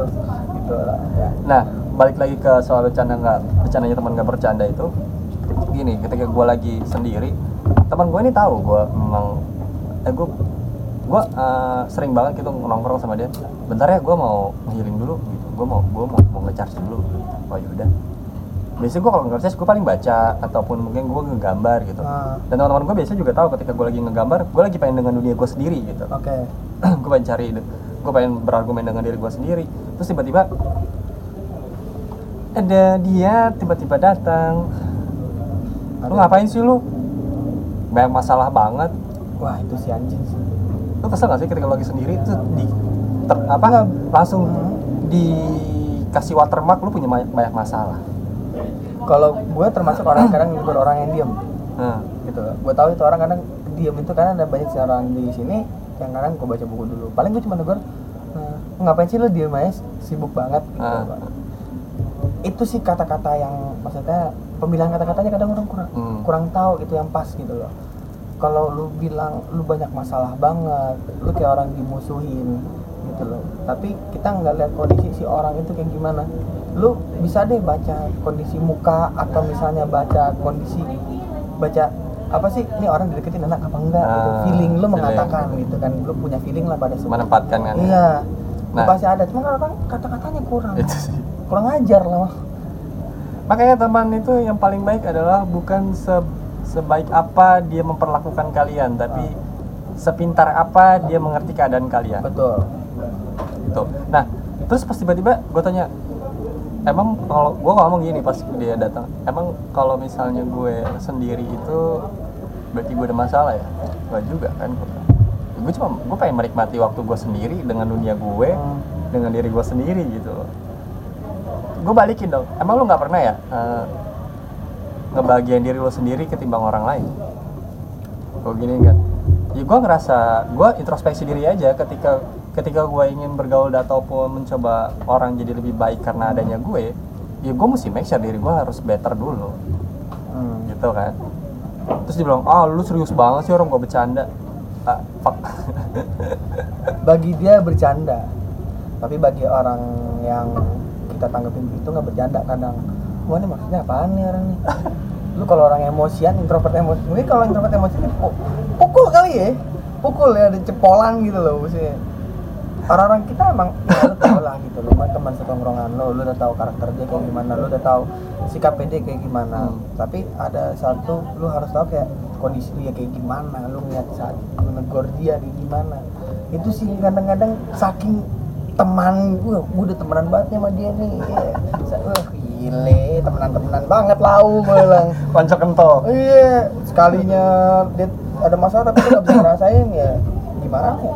gitu 0.57 0.75
lah 0.75 0.97
ya. 1.13 1.29
Nah, 1.45 1.61
balik 1.93 2.17
lagi 2.17 2.35
ke 2.41 2.53
soal 2.65 2.89
bercanda 2.89 3.13
nggak 3.17 3.39
bercandanya 3.65 3.95
teman 3.95 4.11
nggak 4.17 4.27
bercanda 4.27 4.65
itu 4.65 4.85
gini 5.73 5.93
ketika 6.01 6.25
gue 6.25 6.45
lagi 6.45 6.75
sendiri 6.89 7.29
teman 7.89 8.09
gue 8.09 8.19
ini 8.25 8.31
tahu 8.33 8.53
gue 8.65 8.81
memang 8.97 9.25
eh 10.03 10.13
gue 10.13 10.27
gue 11.03 11.21
eh, 11.35 11.81
sering 11.91 12.11
banget 12.15 12.41
gitu 12.41 12.49
nongkrong 12.49 12.99
sama 12.99 13.19
dia. 13.19 13.27
Bentar 13.67 13.91
ya 13.91 13.99
gue 13.99 14.15
mau 14.15 14.55
healing 14.71 14.97
dulu 14.97 15.19
gitu. 15.19 15.45
Gue 15.59 15.65
mau 15.67 15.79
gue 15.83 16.05
mau 16.07 16.19
mau 16.31 16.41
ngecharge 16.47 16.79
dulu. 16.79 17.03
Oh 17.51 17.57
yaudah 17.59 17.89
biasanya 18.73 19.05
gue 19.05 19.11
kalau 19.13 19.23
nge-charge 19.29 19.55
gue 19.55 19.67
paling 19.69 19.85
baca 19.85 20.17
ataupun 20.41 20.77
mungkin 20.81 21.05
gue 21.05 21.21
ngegambar 21.29 21.79
gitu. 21.85 22.01
Ah. 22.01 22.41
dan 22.49 22.57
teman-teman 22.57 22.83
gue 22.89 22.95
biasanya 23.05 23.19
juga 23.21 23.31
tahu 23.37 23.47
ketika 23.53 23.71
gue 23.71 23.85
lagi 23.85 23.99
ngegambar 24.01 24.39
gue 24.49 24.63
lagi 24.65 24.77
pengen 24.81 24.95
dengan 25.05 25.13
dunia 25.21 25.33
gue 25.37 25.47
sendiri 25.47 25.79
gitu. 25.85 26.03
Oke. 26.09 26.35
Gue 27.05 27.09
pengen 27.15 27.25
cari 27.29 27.47
gue 28.03 28.11
pengen 28.11 28.43
berargumen 28.43 28.83
dengan 28.83 29.05
diri 29.05 29.15
gue 29.15 29.31
sendiri. 29.31 29.63
Terus 29.95 30.07
tiba-tiba 30.09 30.51
ada 32.55 32.83
dia 32.99 33.33
tiba-tiba 33.53 33.95
datang. 33.97 34.69
Lu 36.03 36.13
ngapain 36.13 36.45
sih 36.45 36.59
lu? 36.59 36.79
Banyak 37.89 38.11
masalah 38.11 38.49
banget. 38.49 38.91
Wah 39.37 39.57
itu 39.59 39.75
si 39.77 39.89
anjing 39.89 40.21
sih. 40.23 40.39
Lu 40.99 41.07
kesel 41.07 41.27
gak 41.27 41.39
sih 41.39 41.47
ketika 41.47 41.67
lagi 41.67 41.83
sendiri? 41.83 42.15
Tuh 42.21 42.37
di 42.53 42.65
ter- 43.25 43.47
apa? 43.47 43.87
Langsung 44.09 44.45
Hmm. 44.45 44.71
dikasih 45.09 46.33
watermark 46.33 46.79
lu 46.79 46.89
punya 46.89 47.07
banyak, 47.07 47.29
banyak 47.29 47.53
masalah. 47.53 47.99
Kalau 49.03 49.35
gue 49.35 49.67
termasuk 49.69 50.05
orang 50.05 50.31
kadang 50.31 50.55
orang 50.63 50.95
yang 51.03 51.09
diem. 51.11 51.31
Nah, 51.75 51.99
gitu. 52.23 52.39
Gue 52.39 52.73
tahu 52.73 52.87
itu 52.93 53.03
orang 53.03 53.19
kadang 53.19 53.39
diem 53.73 53.95
itu 53.95 54.11
karena 54.13 54.31
ada 54.33 54.45
banyak 54.45 54.69
orang 54.73 55.11
di 55.11 55.25
sini 55.33 55.57
yang 55.99 56.11
kadang 56.11 56.39
gue 56.39 56.47
baca 56.47 56.65
buku 56.65 56.83
dulu. 56.87 57.05
Paling 57.11 57.31
gue 57.35 57.43
cuma 57.43 57.55
negur 57.55 57.77
"Eh, 58.33 58.55
ngapain 58.79 59.05
sih 59.05 59.19
lu 59.19 59.27
diem 59.27 59.51
aja? 59.51 59.75
Sibuk 60.01 60.31
banget. 60.31 60.63
Gitu 60.65 60.81
Ah. 60.81 61.42
Itu 62.43 62.63
sih 62.63 62.79
kata-kata 62.79 63.31
yang 63.35 63.53
maksudnya 63.79 64.31
pemilihan 64.57 64.89
kata-katanya 64.89 65.31
kadang 65.31 65.49
orang 65.51 65.65
kurang 65.65 65.89
Hmm. 65.89 66.17
kurang 66.21 66.45
tahu 66.49 66.79
itu 66.79 66.93
yang 66.93 67.07
pas 67.07 67.27
gitu 67.27 67.53
loh 67.53 67.71
kalau 68.35 68.67
lu 68.69 68.85
bilang 68.93 69.39
lu 69.49 69.63
banyak 69.63 69.87
masalah 69.89 70.35
banget 70.35 70.95
lu 71.19 71.31
kayak 71.31 71.51
orang 71.53 71.69
dimusuhin 71.71 72.59
gitu 73.05 73.23
loh 73.25 73.39
tapi 73.63 73.95
kita 74.11 74.27
nggak 74.33 74.53
lihat 74.53 74.71
kondisi 74.73 75.07
si 75.13 75.23
orang 75.23 75.55
itu 75.55 75.71
kayak 75.71 75.87
gimana 75.87 76.23
lu 76.73 76.93
bisa 77.19 77.43
deh 77.43 77.59
baca 77.59 77.95
kondisi 78.19 78.57
muka 78.57 79.11
atau 79.13 79.41
misalnya 79.43 79.85
baca 79.85 80.35
kondisi 80.35 80.83
baca 81.55 81.83
apa 82.29 82.47
sih 82.49 82.65
ini 82.73 82.87
orang 82.87 83.07
dideketin 83.07 83.45
enak 83.45 83.61
apa 83.61 83.77
enggak 83.77 84.03
gitu. 84.03 84.27
Ah, 84.27 84.41
feeling 84.43 84.71
lu 84.71 84.79
feeling. 84.81 84.91
mengatakan 84.91 85.43
gitu 85.55 85.75
kan 85.77 85.91
lu 86.01 86.13
punya 86.13 86.39
feeling 86.39 86.65
lah 86.65 86.75
pada 86.75 86.95
semua 86.97 87.13
menempatkan 87.15 87.59
kan 87.61 87.75
ya. 87.75 87.83
iya 87.83 88.07
Nah. 88.73 88.89
pasti 88.89 89.05
ada 89.05 89.21
cuma 89.23 89.45
kan 89.45 89.53
orang 89.55 89.73
kata-katanya 89.85 90.41
kurang 90.43 90.73
itu 90.75 90.97
sih 90.97 91.13
kurang 91.53 91.69
ajar 91.69 92.01
lah 92.01 92.33
makanya 93.45 93.75
teman 93.77 94.09
itu 94.09 94.33
yang 94.41 94.57
paling 94.57 94.81
baik 94.81 95.05
adalah 95.05 95.45
bukan 95.45 95.93
se- 95.93 96.25
sebaik 96.65 97.05
apa 97.13 97.61
dia 97.61 97.85
memperlakukan 97.85 98.49
kalian 98.49 98.97
tapi 98.97 99.29
sepintar 99.93 100.49
apa 100.49 100.97
dia 100.97 101.21
mengerti 101.21 101.53
keadaan 101.53 101.85
kalian. 101.85 102.25
Betul. 102.25 102.65
Gitu. 103.69 103.83
Nah 104.09 104.25
terus 104.65 104.81
pas 104.81 104.97
tiba-tiba 104.97 105.43
gue 105.43 105.61
tanya 105.61 105.85
emang 106.81 107.19
kalau 107.27 107.53
gue 107.53 107.73
ngomong 107.77 108.01
gini 108.01 108.19
pas 108.19 108.39
dia 108.57 108.73
datang 108.73 109.05
emang 109.23 109.53
kalau 109.69 109.99
misalnya 109.99 110.41
gue 110.41 110.73
sendiri 110.97 111.45
itu 111.45 111.79
berarti 112.73 112.91
gue 112.95 113.05
ada 113.05 113.17
masalah 113.19 113.53
ya? 113.53 113.65
Gak 114.09 114.23
juga 114.31 114.49
kan. 114.57 114.71
Gue 115.61 115.71
cuma 115.75 115.99
gue 115.99 116.17
pengen 116.17 116.35
menikmati 116.39 116.79
waktu 116.79 116.99
gue 117.03 117.17
sendiri 117.19 117.57
dengan 117.61 117.85
dunia 117.85 118.15
gue 118.15 118.49
Hmm. 118.49 118.79
dengan 119.11 119.29
diri 119.29 119.51
gue 119.51 119.61
sendiri 119.61 120.03
gitu 120.09 120.31
loh 120.31 120.47
gue 121.83 121.93
balikin 121.93 122.31
dong. 122.31 122.47
Emang 122.57 122.79
lu 122.79 122.87
nggak 122.87 123.01
pernah 123.03 123.19
ya 123.19 123.33
eh, 123.51 123.83
ngebagian 125.13 125.61
diri 125.61 125.77
lo 125.77 125.91
sendiri 125.91 126.23
ketimbang 126.25 126.63
orang 126.63 126.83
lain? 126.87 127.05
Gue 128.43 128.53
gini 128.59 128.75
kan 128.81 128.97
ya 129.53 129.61
gue 129.61 129.77
ngerasa 129.85 130.17
gue 130.49 130.69
introspeksi 130.81 131.29
diri 131.29 131.45
aja 131.45 131.77
ketika 131.77 132.25
ketika 132.57 132.89
gue 132.89 133.05
ingin 133.13 133.37
bergaul 133.37 133.69
ataupun 133.69 134.41
mencoba 134.41 134.97
orang 135.05 135.37
jadi 135.37 135.53
lebih 135.53 135.77
baik 135.77 136.01
karena 136.01 136.33
adanya 136.33 136.57
gue 136.57 136.93
ya 137.45 137.51
gue 137.53 137.67
mesti 137.69 137.93
make 137.93 138.09
sure 138.09 138.17
diri 138.17 138.39
gue 138.39 138.53
harus 138.53 138.81
better 138.81 139.13
dulu. 139.13 139.51
Hmm. 140.33 140.65
gitu 140.73 140.89
kan. 140.89 141.13
Terus 142.07 142.15
dia 142.17 142.25
bilang 142.25 142.47
ah 142.49 142.65
lu 142.65 142.81
serius 142.81 143.13
banget 143.13 143.51
sih 143.51 143.53
orang 143.53 143.69
gue 143.69 143.81
bercanda. 143.83 144.25
Ah, 144.83 144.99
fuck. 145.21 145.37
Bagi 147.07 147.31
dia 147.37 147.59
bercanda 147.63 148.27
tapi 149.03 149.19
bagi 149.19 149.43
orang 149.43 149.81
yang 150.23 150.47
kita 151.23 151.39
tanggapin 151.39 151.63
itu 151.71 151.87
nggak 151.87 152.03
bercanda 152.03 152.39
kadang 152.43 152.75
wah 153.31 153.39
ini 153.39 153.47
maksudnya 153.47 153.79
apaan 153.79 154.11
nih 154.11 154.23
orang 154.27 154.43
nih? 154.51 154.59
Lu 155.39 155.43
kalau 155.47 155.63
orang 155.71 155.87
emosian 155.87 156.35
introvert 156.35 156.75
emosi 156.75 156.99
mungkin 157.07 157.25
kalau 157.31 157.47
introvert 157.47 157.71
emosi 157.71 157.95
pu- 158.19 158.37
pukul 158.75 159.07
kali 159.07 159.31
ya 159.39 159.49
pukul 160.03 160.35
ya 160.35 160.51
ada 160.51 160.59
cepolan 160.59 161.23
gitu 161.23 161.39
loh 161.39 161.63
maksudnya. 161.63 161.95
Orang-orang 162.83 163.23
kita 163.31 163.43
emang 163.55 163.69
ya 163.87 164.03
lu 164.03 164.15
tau 164.19 164.37
lah 164.43 164.59
gitu 164.59 164.83
lo 164.83 164.91
kan 164.99 165.09
teman 165.15 165.33
setongkrongan 165.39 165.89
lo 165.95 166.11
lu 166.11 166.27
udah 166.27 166.35
tahu 166.35 166.51
karakter 166.59 166.91
dia 166.99 167.05
kayak 167.07 167.23
gimana 167.23 167.51
lu 167.55 167.65
udah 167.71 167.79
tahu 167.87 168.01
sikap 168.51 168.75
dia 168.75 168.99
kayak 168.99 169.19
gimana. 169.23 169.71
Hmm. 169.71 169.79
tapi 169.95 170.27
ada 170.35 170.75
satu 170.75 171.23
lu 171.39 171.47
harus 171.47 171.71
tahu 171.71 171.87
kayak 171.87 172.11
kondisi 172.43 172.75
dia 172.75 172.91
kayak 172.91 173.15
gimana 173.15 173.71
lu 173.71 173.79
ngeliat 173.87 174.11
saat 174.19 174.35
lu 174.59 174.75
negor 174.75 175.07
dia 175.15 175.39
kayak 175.39 175.55
gimana. 175.55 176.03
Itu 176.51 176.75
sih 176.75 176.91
kadang-kadang 176.99 177.55
saking 177.79 178.42
teman 178.73 179.37
gua 179.41 179.61
gua 179.69 179.83
udah 179.85 179.97
temenan 179.97 180.25
banget 180.33 180.47
nih 180.49 180.57
sama 180.57 180.69
dia 180.73 180.89
nih. 180.97 181.13
Wah 182.03 182.23
gile 182.33 183.03
temenan-temenan 183.21 183.83
banget 183.85 184.17
lau 184.17 184.49
gua 184.65 184.75
bilang. 184.81 185.07
Konco 185.29 185.55
kento 185.57 185.91
iya 186.09 186.73
sekalinya 186.87 187.43
dia 187.93 188.07
ada 188.41 188.57
masalah 188.57 188.83
tapi 188.89 188.99
dia 189.05 189.11
gak 189.13 189.23
bisa 189.23 189.33
ngerasain 189.37 189.87
ya. 189.93 190.11
Gimana 190.63 190.89
ya 190.97 191.13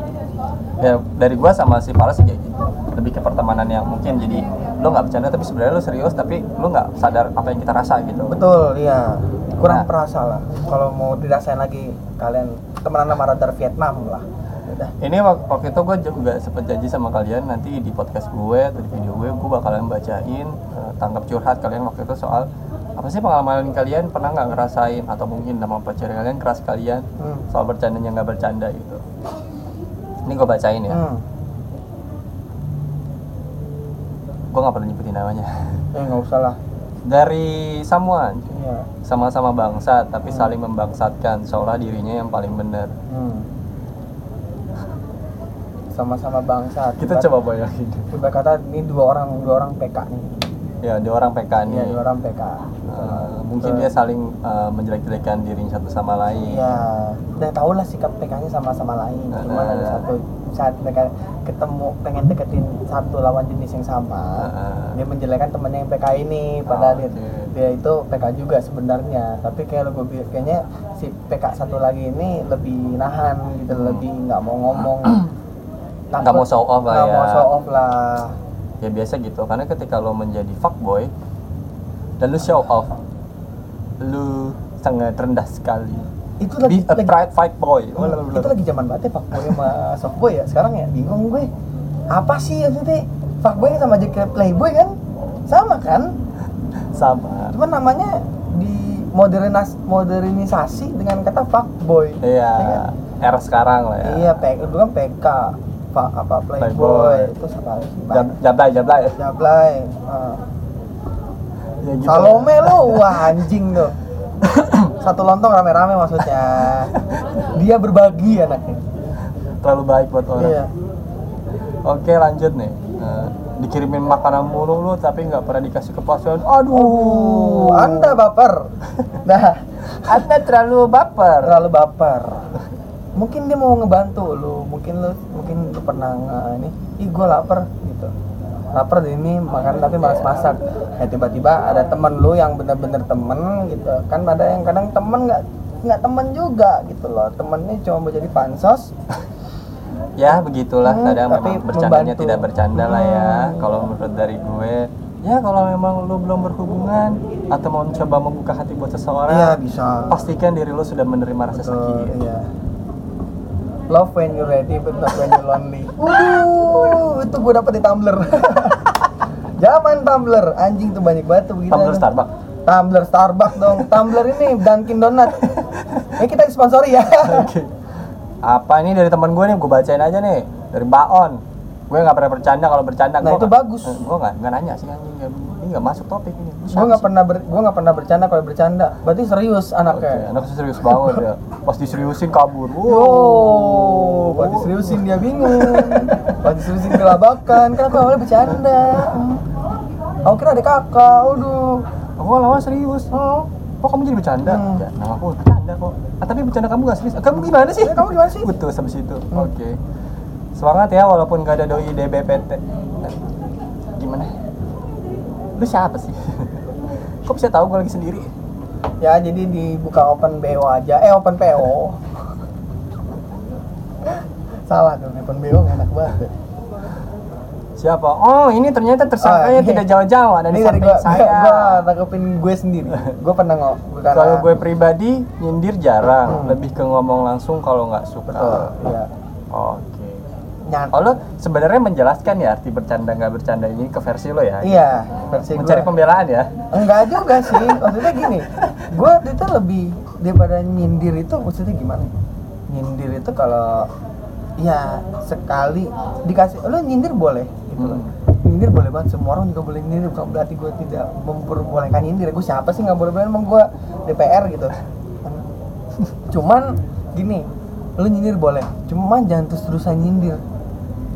ya 0.78 0.94
dari 1.18 1.34
gua 1.34 1.50
sama 1.50 1.82
si 1.82 1.90
Fala 1.98 2.14
sih 2.14 2.22
kayak 2.22 2.38
gitu. 2.38 2.64
Lebih 2.98 3.12
ke 3.18 3.22
pertemanan 3.22 3.66
yang 3.66 3.86
mungkin 3.86 4.22
jadi 4.22 4.46
lo 4.78 4.94
nggak 4.94 5.10
bercanda 5.10 5.34
tapi 5.34 5.42
sebenarnya 5.42 5.74
lo 5.74 5.82
serius 5.82 6.14
tapi 6.14 6.46
lo 6.62 6.70
nggak 6.70 7.02
sadar 7.02 7.34
apa 7.34 7.48
yang 7.50 7.60
kita 7.66 7.74
rasa 7.74 8.06
gitu. 8.06 8.30
Betul 8.30 8.78
iya. 8.78 9.18
Kurang 9.58 9.82
Nah. 9.82 9.90
perasa 9.90 10.22
lah. 10.22 10.42
Kalau 10.70 10.94
mau 10.94 11.18
dirasain 11.18 11.58
lagi 11.58 11.90
kalian 12.22 12.54
temenan 12.86 13.10
sama 13.10 13.24
radar 13.34 13.52
Vietnam 13.58 13.96
lah 14.06 14.22
udah 14.78 14.90
Ini 15.00 15.18
wak- 15.20 15.46
waktu 15.48 15.68
itu 15.68 15.82
gue 15.82 15.96
juga 16.06 16.34
sempet 16.38 16.64
janji 16.64 16.86
sama 16.86 17.10
kalian 17.10 17.46
nanti 17.46 17.70
di 17.76 17.90
podcast 17.90 18.30
gue 18.30 18.60
atau 18.64 18.78
di 18.78 18.90
video 18.90 19.12
gue 19.12 19.30
gue 19.32 19.50
bakalan 19.52 19.86
bacain 19.86 20.46
eh, 20.48 20.92
tanggap 20.96 21.26
curhat 21.26 21.58
kalian 21.58 21.82
waktu 21.84 22.02
itu 22.04 22.14
soal 22.16 22.46
apa 22.94 23.08
sih 23.08 23.18
pengalaman 23.18 23.70
kalian 23.72 24.08
pernah 24.08 24.30
nggak 24.32 24.48
ngerasain 24.48 25.04
atau 25.04 25.26
mungkin 25.26 25.58
nama 25.58 25.78
pacar 25.78 26.10
kalian 26.10 26.38
keras 26.38 26.62
kalian 26.62 27.02
Hmm. 27.18 27.38
soal 27.48 27.66
bercandanya 27.66 28.10
nggak 28.12 28.28
bercanda 28.28 28.70
gitu. 28.70 28.98
Ini 30.20 30.34
gue 30.34 30.48
bacain 30.48 30.82
ya. 30.84 30.94
hmm. 30.94 31.16
Gue 34.48 34.60
nggak 34.60 34.74
perlu 34.74 34.86
nyebutin 34.88 35.14
namanya. 35.14 35.46
eh 35.90 36.02
nggak 36.08 36.22
usah 36.22 36.40
lah 36.40 36.56
Dari 37.00 37.48
Samuan 37.82 38.36
iya 38.60 38.84
sama-sama 39.02 39.50
bangsat 39.52 40.12
tapi 40.12 40.28
saling 40.30 40.60
membangsatkan 40.60 41.40
seolah 41.42 41.78
dirinya 41.78 42.14
yang 42.16 42.28
paling 42.28 42.52
benar. 42.52 42.90
hmm. 43.10 43.38
Sama-sama 45.98 46.40
bangsa 46.40 46.94
Kita 46.96 47.18
coba 47.20 47.38
bayangin. 47.44 47.90
coba 48.08 48.28
kata 48.30 48.52
ini 48.64 48.86
dua 48.86 49.04
orang 49.12 49.42
dua 49.42 49.54
orang 49.58 49.72
PK 49.76 49.98
nih 50.08 50.24
Ya, 50.78 51.02
dua 51.02 51.18
orang 51.18 51.34
PK 51.34 51.54
nih. 51.66 51.74
iya 51.74 51.86
dua 51.90 52.00
orang 52.04 52.18
PK 52.22 52.42
Eh, 52.88 53.30
mungkin 53.44 53.72
dia 53.76 53.90
saling 53.90 54.22
eh, 54.40 54.70
menjelek-jelekan 54.72 55.38
dirinya 55.42 55.72
satu 55.72 55.86
sama 55.88 56.18
lain. 56.18 56.56
Iya, 56.56 57.14
dan 57.38 57.50
tau 57.52 57.70
lah 57.70 57.84
sikap 57.84 58.10
PK-nya 58.18 58.48
sama-sama 58.48 58.98
lain. 58.98 59.28
Cuma 59.30 59.60
Ah. 59.60 59.70
ada 59.70 59.86
satu 59.92 60.18
saat 60.50 60.74
mereka 60.80 61.12
ketemu 61.44 61.94
pengen 62.02 62.26
deketin 62.26 62.66
satu 62.88 63.20
lawan 63.20 63.46
jenis 63.46 63.70
yang 63.72 63.86
sama, 63.86 64.24
Ah. 64.48 64.90
dia 64.94 65.04
menjelekan 65.04 65.46
temennya 65.48 65.80
yang 65.80 65.92
PK 65.92 66.06
ini, 66.18 66.44
padahal 66.64 66.96
dia, 66.98 67.08
Oke. 67.08 67.28
dia 67.54 67.68
itu 67.72 67.94
PK 68.08 68.24
juga 68.34 68.58
sebenarnya. 68.60 69.26
Tapi 69.42 69.62
kayak 69.64 69.84
lo 69.84 69.92
gue 69.94 70.26
kayaknya 70.26 70.58
si 70.96 71.06
PK 71.28 71.44
satu 71.56 71.78
lagi 71.78 72.08
ini 72.08 72.42
lebih 72.44 72.74
nahan 72.96 73.38
gitu, 73.60 73.78
lebih 73.78 74.10
nggak 74.26 74.42
mau 74.42 74.58
ngomong. 74.64 75.00
Nggak 76.10 76.34
mau 76.34 76.44
show 76.44 76.64
off 76.64 76.84
lah 76.84 76.94
nggak 76.96 77.06
ya. 77.06 77.14
mau 77.14 77.28
show 77.28 77.46
off 77.52 77.66
lah. 77.68 78.16
Ya 78.78 78.90
biasa 78.90 79.14
gitu, 79.18 79.42
karena 79.44 79.66
ketika 79.66 79.98
lo 79.98 80.14
menjadi 80.14 80.54
fuckboy 80.56 81.10
dan 82.18 82.28
lu 82.30 82.38
show 82.38 82.62
off, 82.64 82.86
lu 84.00 84.54
sangat 84.80 85.14
rendah 85.14 85.44
sekali. 85.44 85.98
Itu 86.38 86.54
lagi, 86.58 86.80
Be 86.80 86.86
a 86.86 86.94
lagi 86.94 87.04
pride 87.04 87.32
fight 87.34 87.56
boy. 87.58 87.82
Hmm, 87.90 88.30
itu 88.30 88.46
lagi 88.48 88.64
zaman 88.64 88.86
banget 88.86 89.10
ya 89.10 89.12
fuckboy 89.12 89.42
sama 89.44 89.70
softboy 90.02 90.32
ya 90.34 90.44
sekarang 90.46 90.72
ya 90.76 90.86
bingung 90.88 91.28
gue 91.28 91.50
apa 92.08 92.36
sih 92.38 92.62
maksudnya 92.62 93.04
fuckboy 93.40 93.74
sama 93.76 93.98
aja 93.98 94.08
kayak 94.08 94.30
playboy 94.32 94.72
kan 94.72 94.90
sama 95.44 95.76
kan 95.78 96.02
sama. 96.94 97.52
cuman 97.52 97.70
namanya 97.74 98.10
di 98.56 98.70
modernas 99.10 99.74
modernisasi 99.84 100.94
dengan 100.94 101.22
kata 101.22 101.44
fuckboy 101.44 102.14
Iya, 102.22 102.54
kan? 102.54 102.94
era 103.20 103.40
sekarang 103.40 103.82
lah 103.88 103.98
ya. 103.98 104.10
iya 104.16 104.32
P, 104.34 104.44
dulu 104.62 104.78
kan 104.80 104.92
PK 104.94 105.26
Pak 105.98 106.10
apa 106.16 106.36
playboy, 106.40 106.62
Playboy. 106.62 107.18
itu 107.28 107.46
apa 107.50 107.72
Jab, 108.08 108.26
jablay, 108.40 108.70
jablay. 108.72 109.02
Jablay 109.18 109.72
ah. 110.06 110.36
Ya 111.80 111.94
gitu. 111.96 112.06
Salome 112.06 112.56
lo 112.60 112.78
wah 112.94 113.18
anjing 113.28 113.74
tuh 113.74 113.90
satu 115.00 115.22
lontong 115.24 115.50
rame-rame 115.50 115.96
maksudnya 115.96 116.44
dia 117.58 117.76
berbagi 117.76 118.38
anaknya 118.38 118.78
Terlalu 119.58 119.84
baik 119.84 120.08
buat 120.10 120.26
orang. 120.28 120.46
iya 120.46 120.66
Oke 121.80 122.14
lanjut 122.14 122.52
nih. 122.54 122.70
Eh, 122.98 123.26
dikirimin 123.58 124.04
makanan 124.04 124.46
mulu 124.46 124.78
lu 124.78 124.94
tapi 124.96 125.24
nggak 125.24 125.42
pernah 125.42 125.64
dikasih 125.64 125.94
kepastian. 125.94 126.44
Aduh, 126.44 126.78
Uh, 126.78 127.74
anda 127.74 128.14
baper 128.14 128.70
nah 129.30 129.58
Anda 130.04 130.38
terlalu 130.40 130.86
baper. 130.88 131.42
terlalu 131.42 131.70
baper 131.70 132.22
mungkin 133.18 133.50
dia 133.50 133.58
mau 133.58 133.74
ngebantu 133.74 134.26
lu 134.32 134.56
mungkin 134.64 134.94
lu 135.02 135.10
mungkin 135.34 135.58
lu 135.74 135.82
pernah 135.82 136.14
ini 136.56 136.70
ih 136.98 137.10
gue 137.10 137.26
lapar 137.26 137.66
gitu 137.84 138.08
lapar 138.70 138.98
di 139.02 139.12
ini 139.12 139.42
makan 139.42 139.82
tapi 139.82 139.98
malas 139.98 140.22
masak 140.22 140.56
ya 140.96 141.06
tiba-tiba 141.06 141.74
ada 141.74 141.82
temen 141.84 142.14
lu 142.22 142.38
yang 142.38 142.54
bener-bener 142.54 143.02
temen 143.04 143.40
gitu 143.68 143.90
kan 144.06 144.22
ada 144.22 144.54
yang 144.54 144.62
kadang 144.62 144.94
temen 144.94 145.20
nggak 145.26 145.42
nggak 145.78 146.00
temen 146.00 146.26
juga 146.32 146.72
gitu 146.86 147.06
loh 147.10 147.28
temennya 147.34 147.76
cuma 147.82 147.98
mau 148.00 148.12
jadi 148.12 148.30
pansos 148.30 148.94
Ya 150.18 150.42
begitulah 150.42 150.98
Hmm, 150.98 151.06
kadang 151.06 151.30
tapi 151.30 151.50
memang 151.54 151.66
bercandanya 151.70 152.04
membantu. 152.10 152.22
tidak 152.26 152.38
bercanda 152.42 152.86
lah 152.90 153.04
ya. 153.06 153.30
Hmm. 153.30 153.58
Kalau 153.62 153.78
menurut 153.86 154.14
dari 154.18 154.36
gue, 154.36 154.76
ya 155.22 155.38
kalau 155.38 155.62
memang 155.70 155.94
lu 156.10 156.16
belum 156.18 156.40
berhubungan 156.42 157.10
atau 157.48 157.68
mau 157.70 157.86
mencoba 157.86 158.16
membuka 158.18 158.54
hati 158.58 158.74
buat 158.74 158.90
seseorang, 158.90 159.30
iya 159.30 159.50
bisa 159.54 160.10
pastikan 160.10 160.58
diri 160.58 160.74
lu 160.74 160.82
sudah 160.82 161.06
menerima 161.06 161.44
rasa 161.48 161.62
Betul, 161.62 161.78
sakit. 161.78 162.18
iya. 162.18 162.38
Love 163.88 164.12
when 164.12 164.36
you're 164.36 164.48
ready, 164.48 164.76
but 164.84 165.00
not 165.00 165.16
when 165.16 165.32
you're 165.32 165.48
lonely. 165.48 165.84
Waduh, 166.00 167.24
itu 167.24 167.38
gue 167.40 167.54
dapet 167.56 167.72
di 167.80 167.82
Tumblr. 167.82 168.18
Zaman 169.64 169.96
Tumblr, 170.04 170.46
anjing 170.60 170.92
tuh 170.92 171.00
banyak 171.00 171.24
banget 171.24 171.44
tuh 171.48 171.56
begitu. 171.56 171.72
Tumblr 171.72 171.96
Starbucks. 171.96 172.34
Tumblr 172.68 173.04
Starbucks 173.08 173.56
dong. 173.56 173.78
Tumblr 173.88 174.26
ini 174.36 174.48
Dunkin 174.60 174.98
Donut. 175.00 175.32
Ini 176.18 176.26
kita 176.26 176.50
disponsori 176.50 176.98
ya. 176.98 177.06
Oke. 177.46 177.62
Apa 178.42 178.82
ini 178.82 178.98
dari 178.98 179.06
teman 179.06 179.38
gue 179.38 179.54
nih, 179.54 179.54
gue 179.54 179.70
bacain 179.70 180.02
aja 180.02 180.18
nih 180.18 180.42
dari 180.74 180.82
Baon. 180.82 181.38
Gue 181.88 182.00
nggak 182.04 182.16
pernah 182.16 182.32
bercanda 182.32 182.66
kalau 182.68 182.84
bercanda. 182.84 183.18
Nah, 183.18 183.24
gua 183.24 183.32
itu 183.32 183.40
nggak- 183.42 183.58
bagus. 183.64 183.82
Eh, 183.84 183.96
gue 183.96 184.18
nggak 184.18 184.34
nggak 184.38 184.52
nanya 184.52 184.74
sih 184.76 184.88
anjing. 184.88 185.16
Ini 185.58 185.66
nggak 185.72 185.84
masuk 185.84 186.06
topik 186.08 186.34
ini. 186.34 186.52
gue 186.68 186.84
nggak 186.84 187.00
pernah 187.00 187.24
ber, 187.24 187.38
gue 187.40 187.60
nggak 187.64 187.76
pernah 187.76 187.94
bercanda 187.96 188.26
kalau 188.28 188.44
bercanda. 188.44 188.88
Berarti 189.02 189.24
serius 189.24 189.72
anaknya. 189.72 190.14
anak 190.30 190.44
serius 190.52 190.78
banget 190.78 191.16
ya. 191.18 191.34
Pas 191.64 191.76
diseriusin 191.76 192.30
kabur. 192.30 192.68
Wow. 192.70 192.92
Oh, 192.92 194.26
buat 194.36 194.50
diseriusin 194.54 195.08
dia 195.08 195.16
bingung. 195.16 195.64
Buat 196.44 196.56
diseriusin 196.60 196.92
kelabakan. 196.92 197.68
Kan 197.72 197.84
aku 197.88 197.96
awalnya 197.98 198.20
bercanda. 198.20 198.82
Aku 200.22 200.36
kira 200.36 200.52
ada 200.52 200.64
kakak. 200.64 201.22
Aduh. 201.34 201.80
Aku 202.18 202.30
lawan 202.36 202.60
serius. 202.60 203.08
Oh. 203.10 203.48
Kok 203.78 203.88
kamu 203.88 204.02
jadi 204.04 204.18
bercanda? 204.18 204.54
Hmm. 204.58 204.82
Ya, 204.82 204.90
nama 204.92 205.14
aku 205.16 205.26
bercanda 205.38 205.74
kok. 205.78 205.92
Ah, 206.18 206.26
tapi 206.26 206.40
bercanda 206.42 206.68
kamu 206.68 206.82
gak 206.84 206.98
serius. 206.98 207.14
Kamu 207.16 207.38
gimana 207.40 207.70
sih? 207.70 207.86
Eh, 207.86 207.94
kamu 207.94 208.08
gimana 208.12 208.30
sih? 208.30 208.42
Betul 208.42 208.70
sampai 208.74 208.92
situ. 208.92 209.16
Hmm. 209.30 209.46
Oke. 209.46 209.70
Semangat 210.58 210.90
ya 210.90 211.06
walaupun 211.06 211.46
gak 211.46 211.62
ada 211.62 211.70
doi 211.70 211.86
DBPT. 211.88 212.58
Gimana? 213.98 214.26
Lu 215.54 215.64
siapa 215.64 215.96
sih? 215.96 216.10
Kok 217.26 217.34
bisa 217.34 217.48
tahu 217.48 217.70
gue 217.70 217.78
lagi 217.80 217.94
sendiri? 217.94 218.22
Ya 218.98 219.18
jadi 219.18 219.46
dibuka 219.46 220.02
open 220.08 220.40
BO 220.40 220.66
aja, 220.66 220.98
eh 221.00 221.12
open 221.12 221.36
PO. 221.36 221.94
Salah 224.66 224.98
dong 224.98 225.14
open 225.16 225.38
BO 225.38 225.60
enak 225.64 225.90
banget. 225.92 226.32
Siapa? 227.78 228.10
Oh, 228.10 228.50
ini 228.50 228.74
ternyata 228.74 229.06
tersangkanya 229.06 229.62
ini. 229.62 229.70
tidak 229.70 229.86
jauh-jauh 229.86 230.34
ada 230.34 230.50
di 230.50 230.58
Ini 230.58 230.66
dari 230.66 230.82
samping 230.82 230.90
gua, 230.90 230.98
saya. 230.98 231.22
gua, 231.22 231.38
gua 231.38 231.62
tangkepin 231.86 232.24
gue 232.42 232.54
sendiri. 232.58 232.90
Gue 233.24 233.34
pernah 233.38 233.54
nggak? 233.54 233.76
Kalau 234.18 234.36
gue 234.42 234.54
pribadi 234.58 235.12
nyindir 235.38 235.78
jarang, 235.78 236.42
Hmm. 236.42 236.48
lebih 236.50 236.74
ke 236.74 236.82
ngomong 236.82 237.22
langsung 237.24 237.62
kalau 237.62 237.86
nggak 237.88 238.10
suka. 238.10 238.34
betul, 238.34 238.66
iya. 238.90 239.04
Oke. 239.48 239.97
Nyat. 240.68 240.92
Oh 240.92 241.00
lo 241.00 241.12
sebenarnya 241.40 241.80
menjelaskan 241.80 242.36
ya 242.44 242.60
arti 242.60 242.70
bercanda 242.70 243.16
nggak 243.16 243.32
bercanda 243.40 243.72
ini 243.72 243.88
ke 243.88 244.00
versi 244.04 244.36
lo 244.36 244.44
ya? 244.44 244.60
Iya, 244.68 244.90
versi 245.32 245.56
Mencari 245.56 245.80
gue. 245.80 245.88
pembelaan 245.88 246.26
ya? 246.28 246.44
Enggak 246.76 247.08
juga 247.08 247.36
sih, 247.40 247.68
maksudnya 247.72 248.12
gini. 248.12 248.40
Gue 249.00 249.12
itu 249.32 249.46
lebih 249.48 249.86
daripada 250.20 250.60
nyindir 250.60 251.16
itu 251.24 251.36
maksudnya 251.40 251.72
gimana? 251.72 252.04
Nyindir 252.68 253.24
itu 253.24 253.32
kalau 253.32 253.88
ya 254.60 255.00
sekali 255.24 255.88
dikasih 256.28 256.60
lo 256.68 256.84
nyindir 256.84 257.16
boleh 257.16 257.48
gitu 257.72 257.84
loh. 257.88 258.00
Hmm. 258.04 258.44
Nyindir 258.44 258.72
boleh 258.72 258.90
banget, 258.92 259.16
semua 259.16 259.40
orang 259.40 259.52
juga 259.52 259.62
boleh 259.72 259.80
nyindir 259.84 260.12
bukan 260.12 260.28
berarti 260.36 260.54
gue 260.56 260.72
tidak 260.84 261.06
memperbolehkan 261.24 262.02
nyindir. 262.04 262.36
Gue 262.36 262.44
siapa 262.44 262.76
sih 262.76 262.84
nggak 262.84 262.98
boleh 263.00 263.12
boleh 263.16 263.26
emang 263.28 263.44
gue 263.48 263.64
DPR 264.12 264.52
gitu. 264.52 264.68
Cuman 266.36 266.76
gini, 267.16 267.42
lo 267.98 268.08
nyindir 268.08 268.36
boleh, 268.36 268.62
cuman 268.92 269.26
jangan 269.32 269.46
terus-terusan 269.48 269.96
nyindir. 269.96 270.38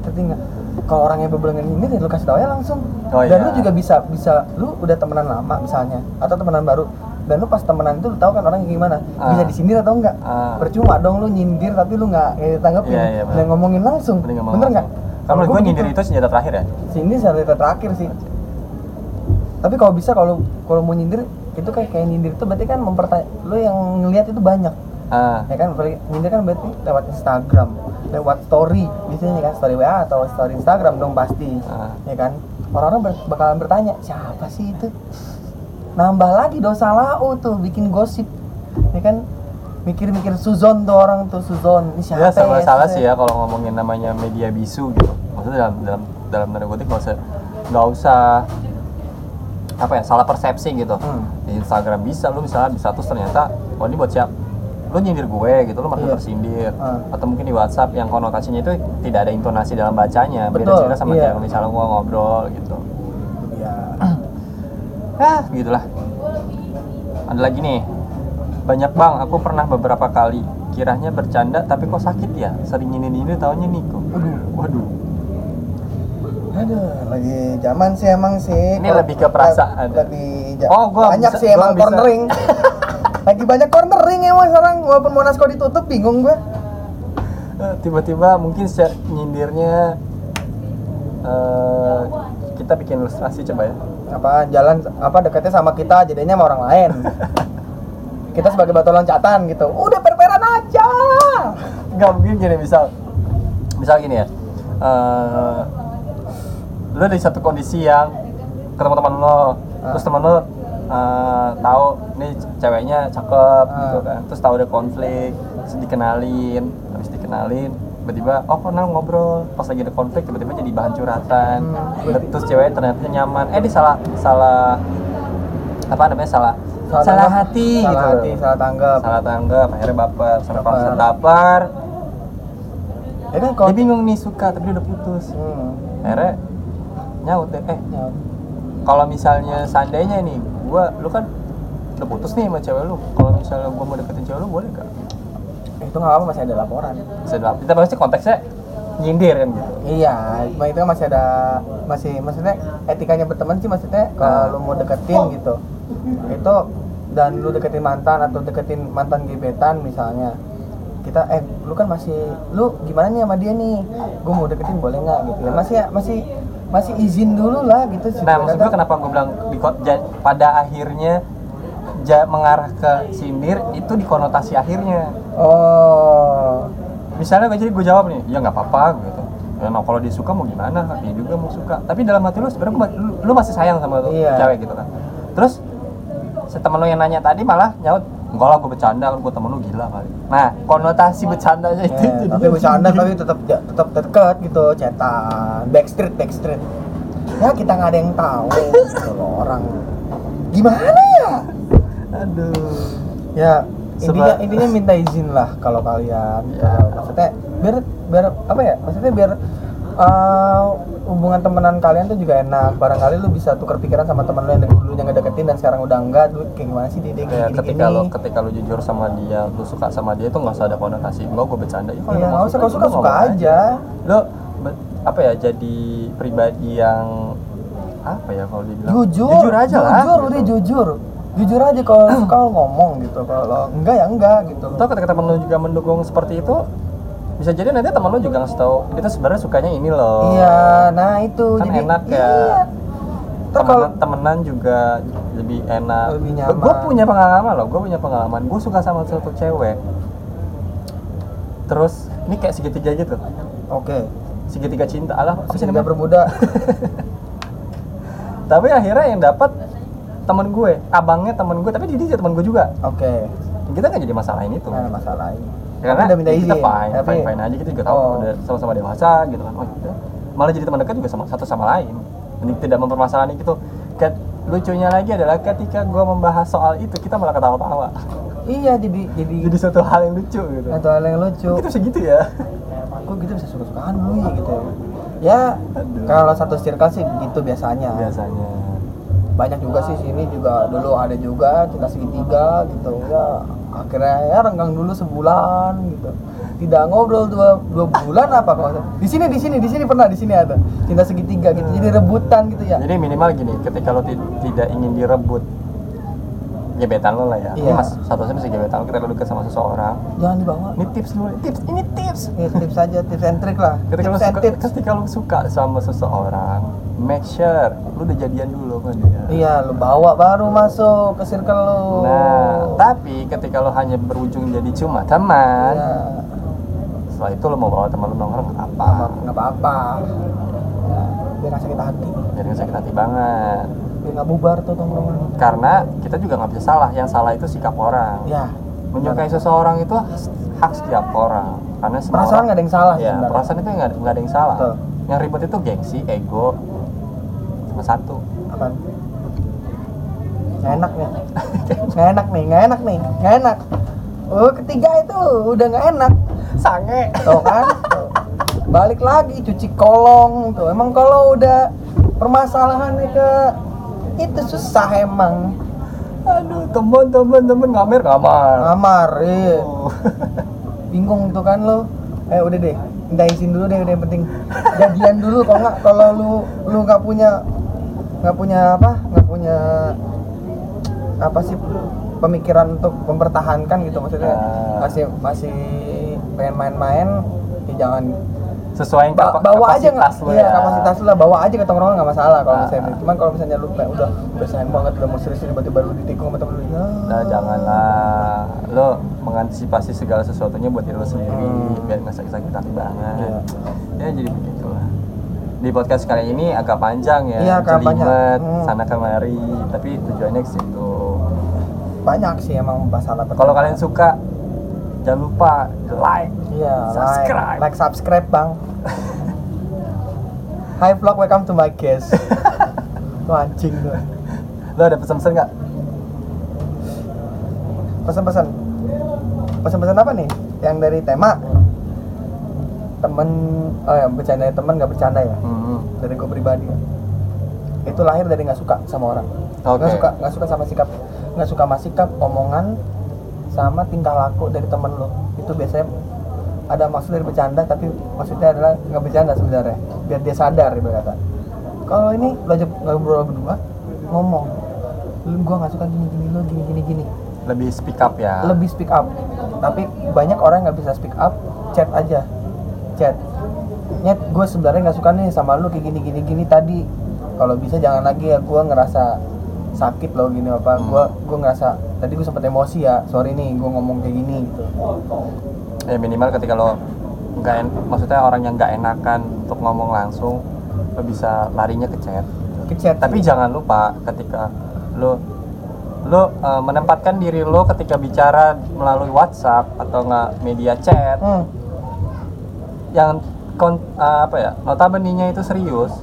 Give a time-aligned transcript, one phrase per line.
[0.02, 0.40] Ngerti nggak?
[0.84, 2.80] Kalau orangnya berbelenggan nyindir ya lo kasih tau ya langsung.
[3.08, 3.46] Oh, Dan iya.
[3.46, 6.86] lu juga bisa bisa lu udah temenan lama misalnya atau temenan baru
[7.22, 9.30] dan lu pas temenan itu lu tahu kan orangnya gimana Ah.
[9.30, 10.56] bisa disindir atau enggak Ah.
[10.58, 13.36] percuma dong lu nyindir tapi lu nggak eh, tanggepin Iya, iya, benar.
[13.36, 14.88] dan ngomongin langsung Mending ngomong bener nggak.
[15.22, 16.64] Kalau gue nyindir itu senjata terakhir ya?
[16.90, 18.08] sindir sampai terakhir sih
[19.62, 20.34] tapi kalau bisa kalau
[20.66, 21.22] kalau mau nyindir
[21.54, 24.74] itu kayak kayak nyindir itu berarti kan mempertanya lu yang ngelihat itu banyak
[25.12, 25.76] Ah, ya kan
[26.08, 27.70] nyindir kan berarti lewat Instagram
[28.12, 31.48] lewat story biasanya kan story WA atau story Instagram dong pasti.
[31.68, 31.92] Ah.
[32.04, 32.32] ya kan?
[32.72, 34.88] Orang-orang ber- bakalan bertanya siapa sih itu?
[35.96, 38.24] Nambah lagi dosa lau tuh bikin gosip.
[38.96, 39.28] Ya kan?
[39.82, 42.96] Mikir-mikir Suzon tuh orang tuh Suzon ini siapa ya salah salah Suzon?
[42.96, 45.12] sih ya kalau ngomongin namanya media bisu gitu.
[45.36, 47.16] Maksudnya dalam dalam dalam tanda kutip nggak usah
[47.68, 48.20] nggak usah
[49.76, 50.96] apa ya salah persepsi gitu.
[50.96, 51.26] Hmm.
[51.44, 54.30] di Instagram bisa lu misalnya bisa terus ternyata oh ini buat siap
[54.92, 56.14] lu nyindir gue gitu lu merasa Iya.
[56.14, 57.00] tersindir Hmm.
[57.10, 60.96] atau mungkin di WhatsApp yang konotasinya itu tidak ada intonasi dalam bacanya beda Betul, cerita
[60.98, 61.32] sama iya.
[61.32, 62.76] kayak misalnya gua ngobrol gitu
[63.58, 63.74] ya
[65.24, 65.84] ah gitulah
[67.26, 67.80] ada lagi nih
[68.62, 73.32] banyak bang aku pernah beberapa kali kiranya bercanda tapi kok sakit ya sering ini ini
[73.34, 74.40] tahunya Niko Aduh.
[74.54, 74.88] waduh
[76.52, 78.76] Aduh, lagi zaman sih emang sih.
[78.76, 79.88] Ini Kalau- lebih ke perasaan.
[79.90, 82.24] Lebih ja- Oh, gua banyak bisa- sih gua emang cornering.
[83.32, 86.36] lagi banyak cornering emang sekarang walaupun Monaco ditutup bingung gue.
[87.64, 88.68] Eh, tiba-tiba mungkin
[89.08, 89.96] nyindirnya
[91.24, 92.02] eh,
[92.60, 93.76] kita bikin ilustrasi coba ya
[94.12, 96.92] Apa jalan apa dekatnya sama kita jadinya sama orang lain.
[98.36, 99.68] kita sebagai batu loncatan gitu.
[99.72, 100.88] Udah perperan aja.
[101.92, 102.88] nggak mungkin gini misal
[103.76, 104.26] misal gini ya
[104.80, 105.60] eh
[106.96, 108.12] lu di satu kondisi yang
[108.80, 109.60] ketemu teman lo
[109.92, 110.36] terus teman lo
[110.92, 113.78] eh, tahu nih ceweknya cakep Ah.
[113.82, 119.64] gitu kan terus tahu ada konflik terus dikenalin habis dikenalin tiba-tiba oh pernah ngobrol pas
[119.64, 122.28] lagi ada konflik tiba-tiba jadi bahan curhatan Hmm.
[122.28, 124.76] terus ceweknya ternyata nyaman eh dia salah salah
[125.86, 126.54] apa namanya salah
[126.90, 128.98] salah, tanggap, hati salah gitu hati, salah tanggap.
[129.00, 130.92] salah tanggap akhirnya baper sampai Baper.
[130.94, 131.62] baper
[133.32, 135.72] Ya kan kalau dia bingung nih suka tapi dia udah putus Hmm.
[136.04, 136.32] akhirnya
[137.22, 138.06] nyaut deh eh Ya.
[138.82, 140.40] kalau misalnya seandainya nih
[140.72, 141.28] gua lu kan
[142.00, 144.88] udah putus nih sama cewek lu kalau misalnya gua mau deketin cewek lu boleh gak?
[145.84, 146.94] Itu nggak apa masih ada laporan.
[147.22, 148.36] bisa dalam kita pasti konteksnya
[149.02, 150.16] nyindir kan gitu Iya,
[150.54, 151.24] cuma itu masih ada
[151.90, 152.54] masih maksudnya
[152.86, 154.52] etikanya berteman sih maksudnya kalau Ah.
[154.54, 155.54] lu mau deketin gitu.
[156.30, 156.56] Itu
[157.12, 160.38] dan lu deketin mantan atau deketin mantan gebetan misalnya.
[161.02, 162.14] Kita eh lu kan masih
[162.54, 163.82] lu gimana nih sama dia nih?
[164.22, 165.52] Gue mau deketin boleh nggak gitu ya.
[165.52, 166.18] Masih masih
[166.72, 168.24] masih izin dulu lah gitu sih.
[168.24, 169.58] nah maksud gua kenapa gua bilang di,
[170.24, 171.20] pada akhirnya
[172.08, 176.68] ja, mengarah ke sindir itu di konotasi akhirnya Oh.
[177.16, 179.22] misalnya gue jadi gue jawab nih ya nggak apa-apa gitu
[179.64, 182.50] ya nah kalau dia suka mau gimana dia juga mau suka tapi dalam hati lu
[182.52, 184.36] sebenarnya lu, lu masih sayang sama tuh Iya.
[184.42, 184.88] cewek gitu kan
[185.38, 185.64] terus
[186.50, 189.50] si temen lu yang nanya tadi malah nyaut enggak lah gue bercanda kan gue temen
[189.52, 190.10] lu gila kali.
[190.28, 196.62] Nah konotasi bercandanya itu Eh, tapi bercanda tapi tetap tetap dekat gitu cetan backstreet backstreet.
[197.38, 199.62] Ya kita nggak ada yang tahu gitu loh orang.
[200.52, 201.32] Gimana ya?
[202.24, 202.76] Aduh.
[203.32, 203.54] Ya
[204.02, 206.44] intinya Seba- intinya minta izin lah kalau kalian.
[206.56, 206.72] Ya.
[206.72, 207.30] Kalau maksudnya
[207.62, 207.76] biar
[208.12, 208.76] biar apa ya?
[208.82, 209.32] Maksudnya biar
[209.96, 210.64] uh,
[211.02, 212.78] hubungan temenan kalian tuh juga enak.
[212.78, 215.98] Barangkali lu bisa tukar pikiran sama temen lu yang dulu dulunya ngedeketin dan sekarang udah
[215.98, 217.96] enggak dulu kayak gimana sih dia, ya gini, ketika gini.
[217.96, 221.22] lo ketika lo jujur sama dia lu suka sama dia itu nggak usah ada konotasi.
[221.26, 221.92] Enggak gue bercanda.
[221.92, 223.58] Ya, kalau Iya, lu mau nggak usah, kalau ya suka, lu suka ngomong aja.
[224.06, 224.18] lo
[225.02, 225.78] apa ya jadi
[226.14, 227.06] pribadi yang
[228.06, 228.92] apa ya kalau dibilang?
[228.94, 229.92] Jujur jujur aja lah.
[229.92, 230.30] jujur gitu.
[230.30, 230.88] udah jujur.
[231.32, 234.68] Jujur aja kalau suka lu ngomong gitu kalau enggak ya enggak gitu.
[234.78, 236.56] Atau ketika temen lu juga mendukung seperti itu
[237.42, 240.38] bisa jadi nanti temen lu juga ngasih tahu kita sebenarnya sukanya ini loh.
[240.38, 242.14] Iya nah itu Kan jadi enak ya.
[242.14, 242.30] iya.
[243.52, 245.02] Temenan, temenan juga
[245.36, 246.08] lebih enak.
[246.22, 246.56] Lebih nyaman.
[246.62, 248.42] gue punya pengalaman loh gue punya pengalaman.
[248.46, 249.76] Gue suka sama satu cewek.
[251.66, 253.18] Terus ini kayak segitiga gitu.
[253.74, 254.06] Oke.
[254.46, 255.18] Segitiga cinta.
[255.18, 255.82] Alah apa sih namanya?
[255.82, 256.22] bermuda.
[258.52, 259.50] Tapi akhirnya yang dapat
[260.30, 260.78] temen gue.
[260.94, 262.70] Abangnya temen gue tapi dia juga temen gue juga.
[262.86, 263.26] Oke.
[263.74, 264.70] Kita nggak jadi masalahin itu.
[264.70, 267.70] Nah masalah ini karena udah minta ya kita izin fine, tapi fine, fine aja kita
[267.74, 268.14] juga tahu Oh.
[268.22, 269.54] udah sama-sama dewasa gitu kan.
[269.58, 269.96] Oh udah.
[270.38, 271.94] Malah jadi teman dekat juga sama satu sama lain.
[272.42, 273.54] Ini tidak mempermasalahan itu.
[273.98, 274.14] Ket,
[274.50, 277.94] lucunya lagi adalah ketika gue membahas soal itu kita malah ketawa-tawa
[278.50, 280.68] iya jadi jadi jadi suatu hal yang lucu gitu.
[280.74, 281.50] Satu hal yang lucu.
[281.62, 282.20] Kita bisa gitu ya.
[283.06, 284.30] Kok gitu bisa suka-sukaan dulu ya?
[284.34, 284.54] Gitu
[285.22, 285.42] ya
[285.78, 286.06] Aduh.
[286.10, 287.94] kalau satu circle sih gitu biasanya.
[287.94, 288.46] Biasanya
[289.42, 292.94] banyak juga sih sini juga dulu ada juga kita segitiga gitu.
[293.10, 293.42] Ya
[293.74, 296.12] akhirnya ya renggang dulu sebulan gitu.
[296.62, 300.14] Tidak ngobrol dua, dua bulan apa kalau di sini di sini di sini pernah di
[300.14, 300.54] sini ada.
[300.86, 302.78] Cinta segitiga gitu jadi rebutan gitu ya.
[302.78, 305.42] Jadi minimal gini ketika lo ti- tidak ingin direbut
[306.82, 307.52] gebetan lo lah ya.
[307.54, 307.74] Ini Iya.
[307.74, 309.96] mas satu satunya gebetan lo ketika lo dekat sama seseorang.
[310.18, 310.68] Jangan dibawa.
[310.74, 312.22] Ini tips dulu tips ini tips.
[312.34, 313.76] Ya, tips aja tips and trick lah.
[313.88, 314.62] Ketika lo tips and suka tips.
[314.66, 316.62] ketika lo suka sama seseorang
[316.98, 319.22] make sure lo udah jadian dulu sama dia.
[319.28, 324.70] Iya lu bawa baru masuk ke circle lu nah tapi ketika lo hanya berujung jadi
[324.76, 325.94] cuma teman Iya.
[327.10, 328.88] setelah itu lo mau bawa teman lo nongkrong nggak apa
[329.20, 329.76] nggak apa-apa.
[330.84, 331.02] Ya,
[331.40, 332.10] biar nggak sakit hati.
[332.32, 333.66] Jadi nggak sakit hati banget.
[333.66, 335.36] biar nggak bubar tuh tongkrongan.
[335.40, 336.90] Karena kita juga nggak bisa salah.
[336.92, 338.28] Yang salah itu sikap orang.
[338.28, 338.52] Ya.
[338.92, 339.96] Menyukai seseorang itu
[340.60, 341.58] hak setiap orang.
[341.82, 343.32] Karena semua perasaan nggak ada yang salah ya sebenarnya.
[343.34, 344.58] perasaan itu nggak nggak ada yang salah.
[344.60, 344.76] Betul.
[345.10, 346.56] yang ribet itu gengsi ego
[347.74, 348.16] cuma satu.
[348.54, 348.74] Apaan?
[350.62, 351.10] Nggak enak nih.
[351.90, 352.98] Nggak enak nih nggak enak nih.
[353.02, 353.58] Nggak enak.
[354.32, 355.20] Oh ketiga itu
[355.58, 356.14] udah nggak enak.
[356.62, 357.02] Sange.
[357.26, 357.66] Tuh kan?
[357.90, 358.08] Tuh.
[358.72, 360.70] balik lagi cuci kolong tuh.
[360.70, 361.74] Emang kalau udah
[362.22, 363.30] permasalahannya ke
[364.18, 365.56] itu susah emang.
[366.22, 369.58] Aduh teman teman teman ngamer ngamar ngamar iya.
[369.62, 369.90] Oh.
[370.92, 371.88] bingung tuh kan lo.
[372.32, 372.76] Eh udah deh
[373.12, 374.22] minta izin dulu deh udah yang penting.
[374.80, 376.32] Jadian dulu kalau nggak kalau lu
[376.68, 377.30] lu nggak punya
[378.22, 379.58] nggak punya apa nggak punya
[381.22, 381.58] apa sih
[382.22, 384.86] pemikiran untuk mempertahankan gitu maksudnya Ah.
[384.86, 385.54] masih masih
[386.38, 387.10] pengen main-main
[387.66, 388.04] ya jangan
[388.72, 391.56] sesuai yang ba- bawa aja kapasitas nggak lu iya ya kapasitas lu lah bawa aja
[391.56, 392.64] ke tongkrongan nggak masalah kalau Ah.
[392.64, 395.92] misalnya cuman kalau misalnya lu kayak udah udah sayang banget udah mau serius tiba-tiba lu
[395.98, 397.90] ditikung sama temen lu ya Nah, janganlah
[398.70, 398.88] lo
[399.22, 401.84] mengantisipasi segala sesuatunya buat diri lo sendiri Hmm.
[401.84, 403.40] biar nggak sakit-sakit hati banget Iya.
[403.98, 404.86] ya jadi begitulah
[405.58, 408.40] di podcast kali ini agak panjang ya Iya, agak panjang.
[408.40, 408.64] Hmm.
[408.64, 409.36] sana kemari
[409.70, 410.90] tapi tujuannya ke situ
[412.02, 414.18] banyak sih emang masalah kalau kalian suka
[415.02, 415.54] jangan lupa
[415.92, 417.58] like Iya, Subscribe.
[417.58, 418.50] like, like subscribe bang.
[420.78, 422.12] Hi vlog, welcome to my guest.
[423.26, 423.94] Lu anjing lu.
[424.72, 425.50] lo ada pesan-pesan nggak
[428.02, 428.46] Pesan-pesan.
[429.62, 430.28] Pesan-pesan apa nih?
[430.60, 431.38] Yang dari tema
[433.02, 433.30] temen,
[433.82, 435.38] oh ya bercanda temen nggak bercanda ya?
[435.38, 435.82] Hmm.
[436.02, 436.78] Dari gue pribadi ya.
[437.88, 439.28] Itu lahir dari nggak suka sama orang.
[439.62, 439.96] Nggak Oke.
[439.98, 440.88] suka, nggak suka sama sikap,
[441.38, 442.74] nggak suka sama sikap, omongan,
[443.52, 445.08] sama tingkah laku dari temen lo.
[445.38, 445.86] Itu biasanya
[446.72, 449.78] ada maksud dari bercanda tapi maksudnya adalah nggak bercanda sebenarnya.
[450.08, 451.14] Biar dia sadar ibarat kata
[451.92, 453.56] kalau ini lo aja ngobrol berdua
[454.16, 454.46] ngomong
[455.28, 456.82] lu gua nggak suka gini gini lo gini gini.
[456.88, 457.06] Gini
[457.50, 458.46] lebih speak up ya?
[458.46, 459.10] Lebih speak up.
[459.62, 461.34] Tapi banyak orang nggak bisa speak up
[461.74, 462.26] chat aja.
[462.96, 463.16] Chat.
[464.02, 466.80] Nyet gue sebenarnya nggak suka nih sama lu kayak gini gini gini tadi.
[467.38, 469.04] Kalau bisa jangan lagi ya gue ngerasa
[469.72, 470.92] sakit loh gini apa Hmm.
[470.92, 471.68] gue gue ngerasa
[472.00, 474.64] tadi gue sempet emosi ya sorry nih gue ngomong kayak gini gitu.
[475.88, 476.76] Ya minimal ketika lo
[477.42, 480.44] nggak en- maksudnya orang yang nggak enakan untuk ngomong langsung
[480.94, 482.26] lo bisa larinya ke chat.
[482.68, 482.96] Ke chat.
[483.00, 484.52] Tapi jangan lupa ketika
[485.00, 485.18] lo
[486.02, 491.44] lo eh, menempatkan diri lo ketika bicara melalui WhatsApp atau nggak media chat hmm,
[492.92, 493.22] yang
[493.56, 495.94] kon, eh, apa ya notabene itu serius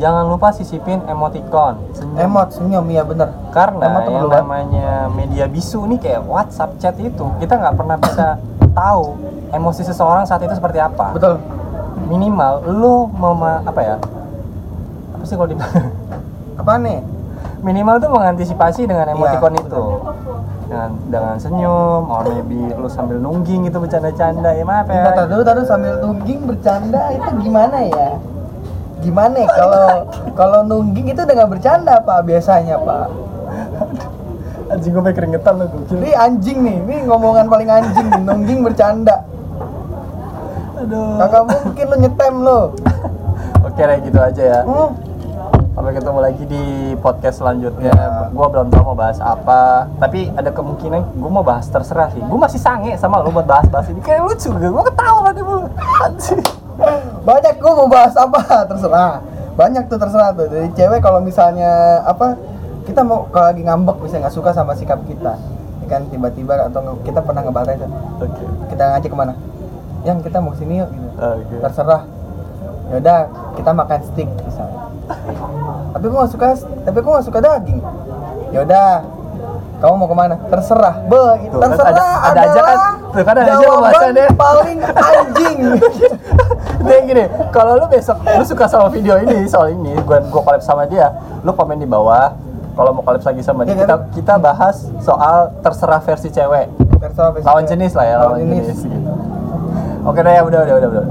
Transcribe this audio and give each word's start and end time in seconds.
jangan 0.00 0.24
lupa 0.32 0.48
sisipin 0.50 1.04
emoticon. 1.04 1.76
Senyum. 1.92 2.16
emot 2.16 2.48
senyum 2.56 2.84
iya 2.88 3.04
bener. 3.04 3.28
Karena 3.52 3.84
Emot 3.84 4.04
yang 4.08 4.26
namanya 4.32 4.88
media 5.12 5.44
bisu 5.44 5.84
nih 5.92 6.00
kayak 6.00 6.24
WhatsApp 6.24 6.80
chat 6.80 6.96
itu 6.96 7.28
kita 7.36 7.60
nggak 7.60 7.76
pernah 7.76 8.00
bisa 8.00 8.40
tahu 8.72 9.20
emosi 9.52 9.82
seseorang 9.84 10.24
saat 10.24 10.40
itu 10.40 10.56
seperti 10.56 10.80
apa. 10.80 11.12
Betul. 11.12 11.36
Minimal 12.08 12.64
lo 12.64 13.06
mema 13.12 13.60
apa 13.62 13.80
ya? 13.84 13.96
Apa 15.14 15.24
sih 15.28 15.36
kalau 15.36 15.52
di 15.52 15.56
apa 16.60 16.72
nih? 16.80 16.98
Minimal 17.60 18.00
tuh 18.00 18.08
mengantisipasi 18.08 18.88
dengan 18.88 19.12
emoticon 19.12 19.52
Iya, 19.52 19.62
itu. 19.68 19.84
Dengan 20.64 20.90
dengan 21.12 21.36
senyum 21.36 22.08
or 22.08 22.24
maybe 22.24 22.72
lu 22.72 22.88
sambil 22.88 23.20
nungging 23.20 23.68
gitu 23.68 23.84
bercanda-canda 23.84 24.56
ya 24.56 24.64
maaf 24.64 24.88
ya. 24.88 25.04
Bentar, 25.04 25.12
tar 25.12 25.26
dulu, 25.28 25.42
tar 25.44 25.54
dulu 25.60 25.66
sambil 25.68 25.92
nungging 26.00 26.40
bercanda 26.48 27.12
itu 27.12 27.30
gimana 27.44 27.78
ya? 27.84 28.16
Gimana 29.00 29.36
ya 29.38 29.48
kalau 29.50 29.84
kalau 30.38 30.60
nungging 30.62 31.08
itu 31.08 31.20
udah 31.20 31.34
nggak 31.34 31.50
bercanda 31.50 31.94
pak 31.98 32.18
biasanya 32.22 32.76
pak? 32.76 33.06
anjing 34.70 34.92
gue 34.92 35.10
keringetan 35.10 35.54
lo 35.56 35.66
gokil 35.66 35.98
Ini 35.98 36.10
anjing 36.14 36.58
nih, 36.60 36.76
ini 36.80 36.96
ngomongan 37.02 37.46
paling 37.46 37.66
anjing 37.66 38.06
nungging 38.20 38.60
bercanda. 38.62 39.26
aduh 40.76 41.18
Kagak 41.18 41.42
mungkin 41.44 41.84
lo 41.86 41.96
nyetem 41.98 42.34
lo. 42.38 42.60
oke 43.66 43.76
deh 43.78 43.98
gitu 44.00 44.18
aja 44.18 44.42
ya 44.42 44.60
Hmm. 44.62 44.94
sampai 45.72 45.92
ketemu 45.92 46.18
lagi 46.20 46.44
di 46.44 46.62
podcast 46.96 47.36
selanjutnya 47.38 47.90
Ya. 47.90 48.28
gua 48.30 48.46
belum 48.46 48.68
tahu 48.68 48.82
mau 48.84 48.94
bahas 48.94 49.16
apa 49.18 49.88
tapi 49.96 50.28
ada 50.30 50.48
kemungkinan 50.48 51.14
gua 51.14 51.30
mau 51.30 51.42
bahas 51.42 51.64
terserah 51.66 52.08
sih 52.10 52.20
gua 52.20 52.38
masih 52.40 52.56
sange 52.56 52.94
sama 52.94 53.18
lo 53.18 53.28
buat 53.28 53.44
bahas-bahas 53.44 53.88
ini 53.88 54.00
kayak 54.00 54.22
lucu 54.22 54.50
gak 54.50 54.68
gua 54.68 54.84
ketawa 54.84 55.18
tadi 55.26 55.40
mulu 55.40 55.66
anjing 56.00 56.40
Banyak 57.20 57.54
gue 57.56 57.72
mau 57.72 57.88
bahas 57.88 58.14
apa? 58.14 58.40
Terserah. 58.70 59.20
Banyak 59.54 59.92
tuh 59.92 59.98
terserah 60.00 60.32
tuh. 60.32 60.48
Dari 60.48 60.72
cewek 60.72 61.00
kalau 61.00 61.20
misalnya 61.20 62.00
apa 62.02 62.38
kita 62.88 63.04
mau 63.04 63.28
kalau 63.28 63.52
lagi 63.52 63.60
ngambek 63.60 64.00
bisa 64.00 64.16
nggak 64.16 64.32
suka 64.32 64.50
sama 64.50 64.72
sikap 64.72 65.04
kita, 65.04 65.36
ya 65.84 65.86
kan 65.86 66.08
tiba-tiba 66.08 66.56
atau 66.64 66.96
kita 67.04 67.20
pernah 67.20 67.44
ngebahas 67.44 67.76
itu. 67.76 67.86
Oke. 68.18 68.44
Kita 68.72 68.82
ngajak 68.88 69.10
ke 69.12 69.18
mana? 69.18 69.34
Yang 70.00 70.18
kita 70.26 70.40
mau 70.40 70.56
ke 70.56 70.64
sini 70.64 70.80
yuk 70.80 70.88
gitu. 70.88 71.08
oke. 71.12 71.54
Terserah. 71.60 72.02
Yaudah 72.90 73.18
kita 73.54 73.70
makan 73.70 74.00
steak 74.02 74.28
misalnya. 74.40 74.80
Tapi 75.90 76.04
gue 76.06 76.18
gak 76.18 76.32
suka 76.32 76.46
tapi 76.82 76.98
gue 76.98 77.12
gak 77.12 77.26
suka 77.28 77.38
daging. 77.38 77.80
Yaudah 78.50 79.04
kamu 79.78 79.94
mau 79.94 80.08
ke 80.08 80.16
mana? 80.16 80.34
Terserah. 80.48 80.94
Be 81.04 81.20
Tuh, 81.52 81.58
kan 81.60 81.68
terserah 81.70 81.92
ada- 81.92 82.20
ada 82.32 82.40
aja 82.48 82.60
kan. 82.64 82.78
Tuh, 83.10 83.20
kan 83.20 83.34
ada 83.34 83.42
aja 83.42 83.54
jawaban 83.56 83.74
pembahasannya. 83.84 84.26
paling 84.34 84.78
anjing 84.82 85.58
Dia 86.80 86.98
gini, 87.02 87.24
kalau 87.50 87.76
lu 87.76 87.86
besok 87.86 88.16
lu 88.24 88.40
suka 88.42 88.64
sama 88.64 88.88
video 88.88 89.18
ini 89.18 89.44
soal 89.44 89.68
ini, 89.70 89.92
gua 90.00 90.22
gua 90.24 90.40
collab 90.42 90.60
sama 90.60 90.86
dia, 90.86 91.12
lu 91.40 91.50
komen 91.50 91.76
di 91.76 91.84
bawah. 91.84 92.32
Kalau 92.70 92.90
mau 92.90 93.02
collab 93.02 93.20
lagi 93.20 93.42
sama 93.42 93.62
dia, 93.62 93.74
Iya 93.74 93.84
kita 93.84 93.94
kan? 93.94 94.08
kita 94.10 94.34
bahas 94.38 94.76
soal 94.98 95.36
terserah 95.60 96.00
versi 96.00 96.28
cewek. 96.28 96.66
terserah 96.96 97.30
versi 97.30 97.44
Lawan 97.44 97.62
cewek. 97.62 97.72
jenis 97.74 97.92
lah 97.92 98.06
ya, 98.06 98.16
lawan, 98.18 98.38
jenis. 98.40 98.78
gitu. 98.80 99.10
Oke 100.02 100.20
deh, 100.20 100.32
ya 100.32 100.42
udah 100.42 100.60
udah 100.62 100.74
udah 100.78 100.88
udah. 100.90 101.04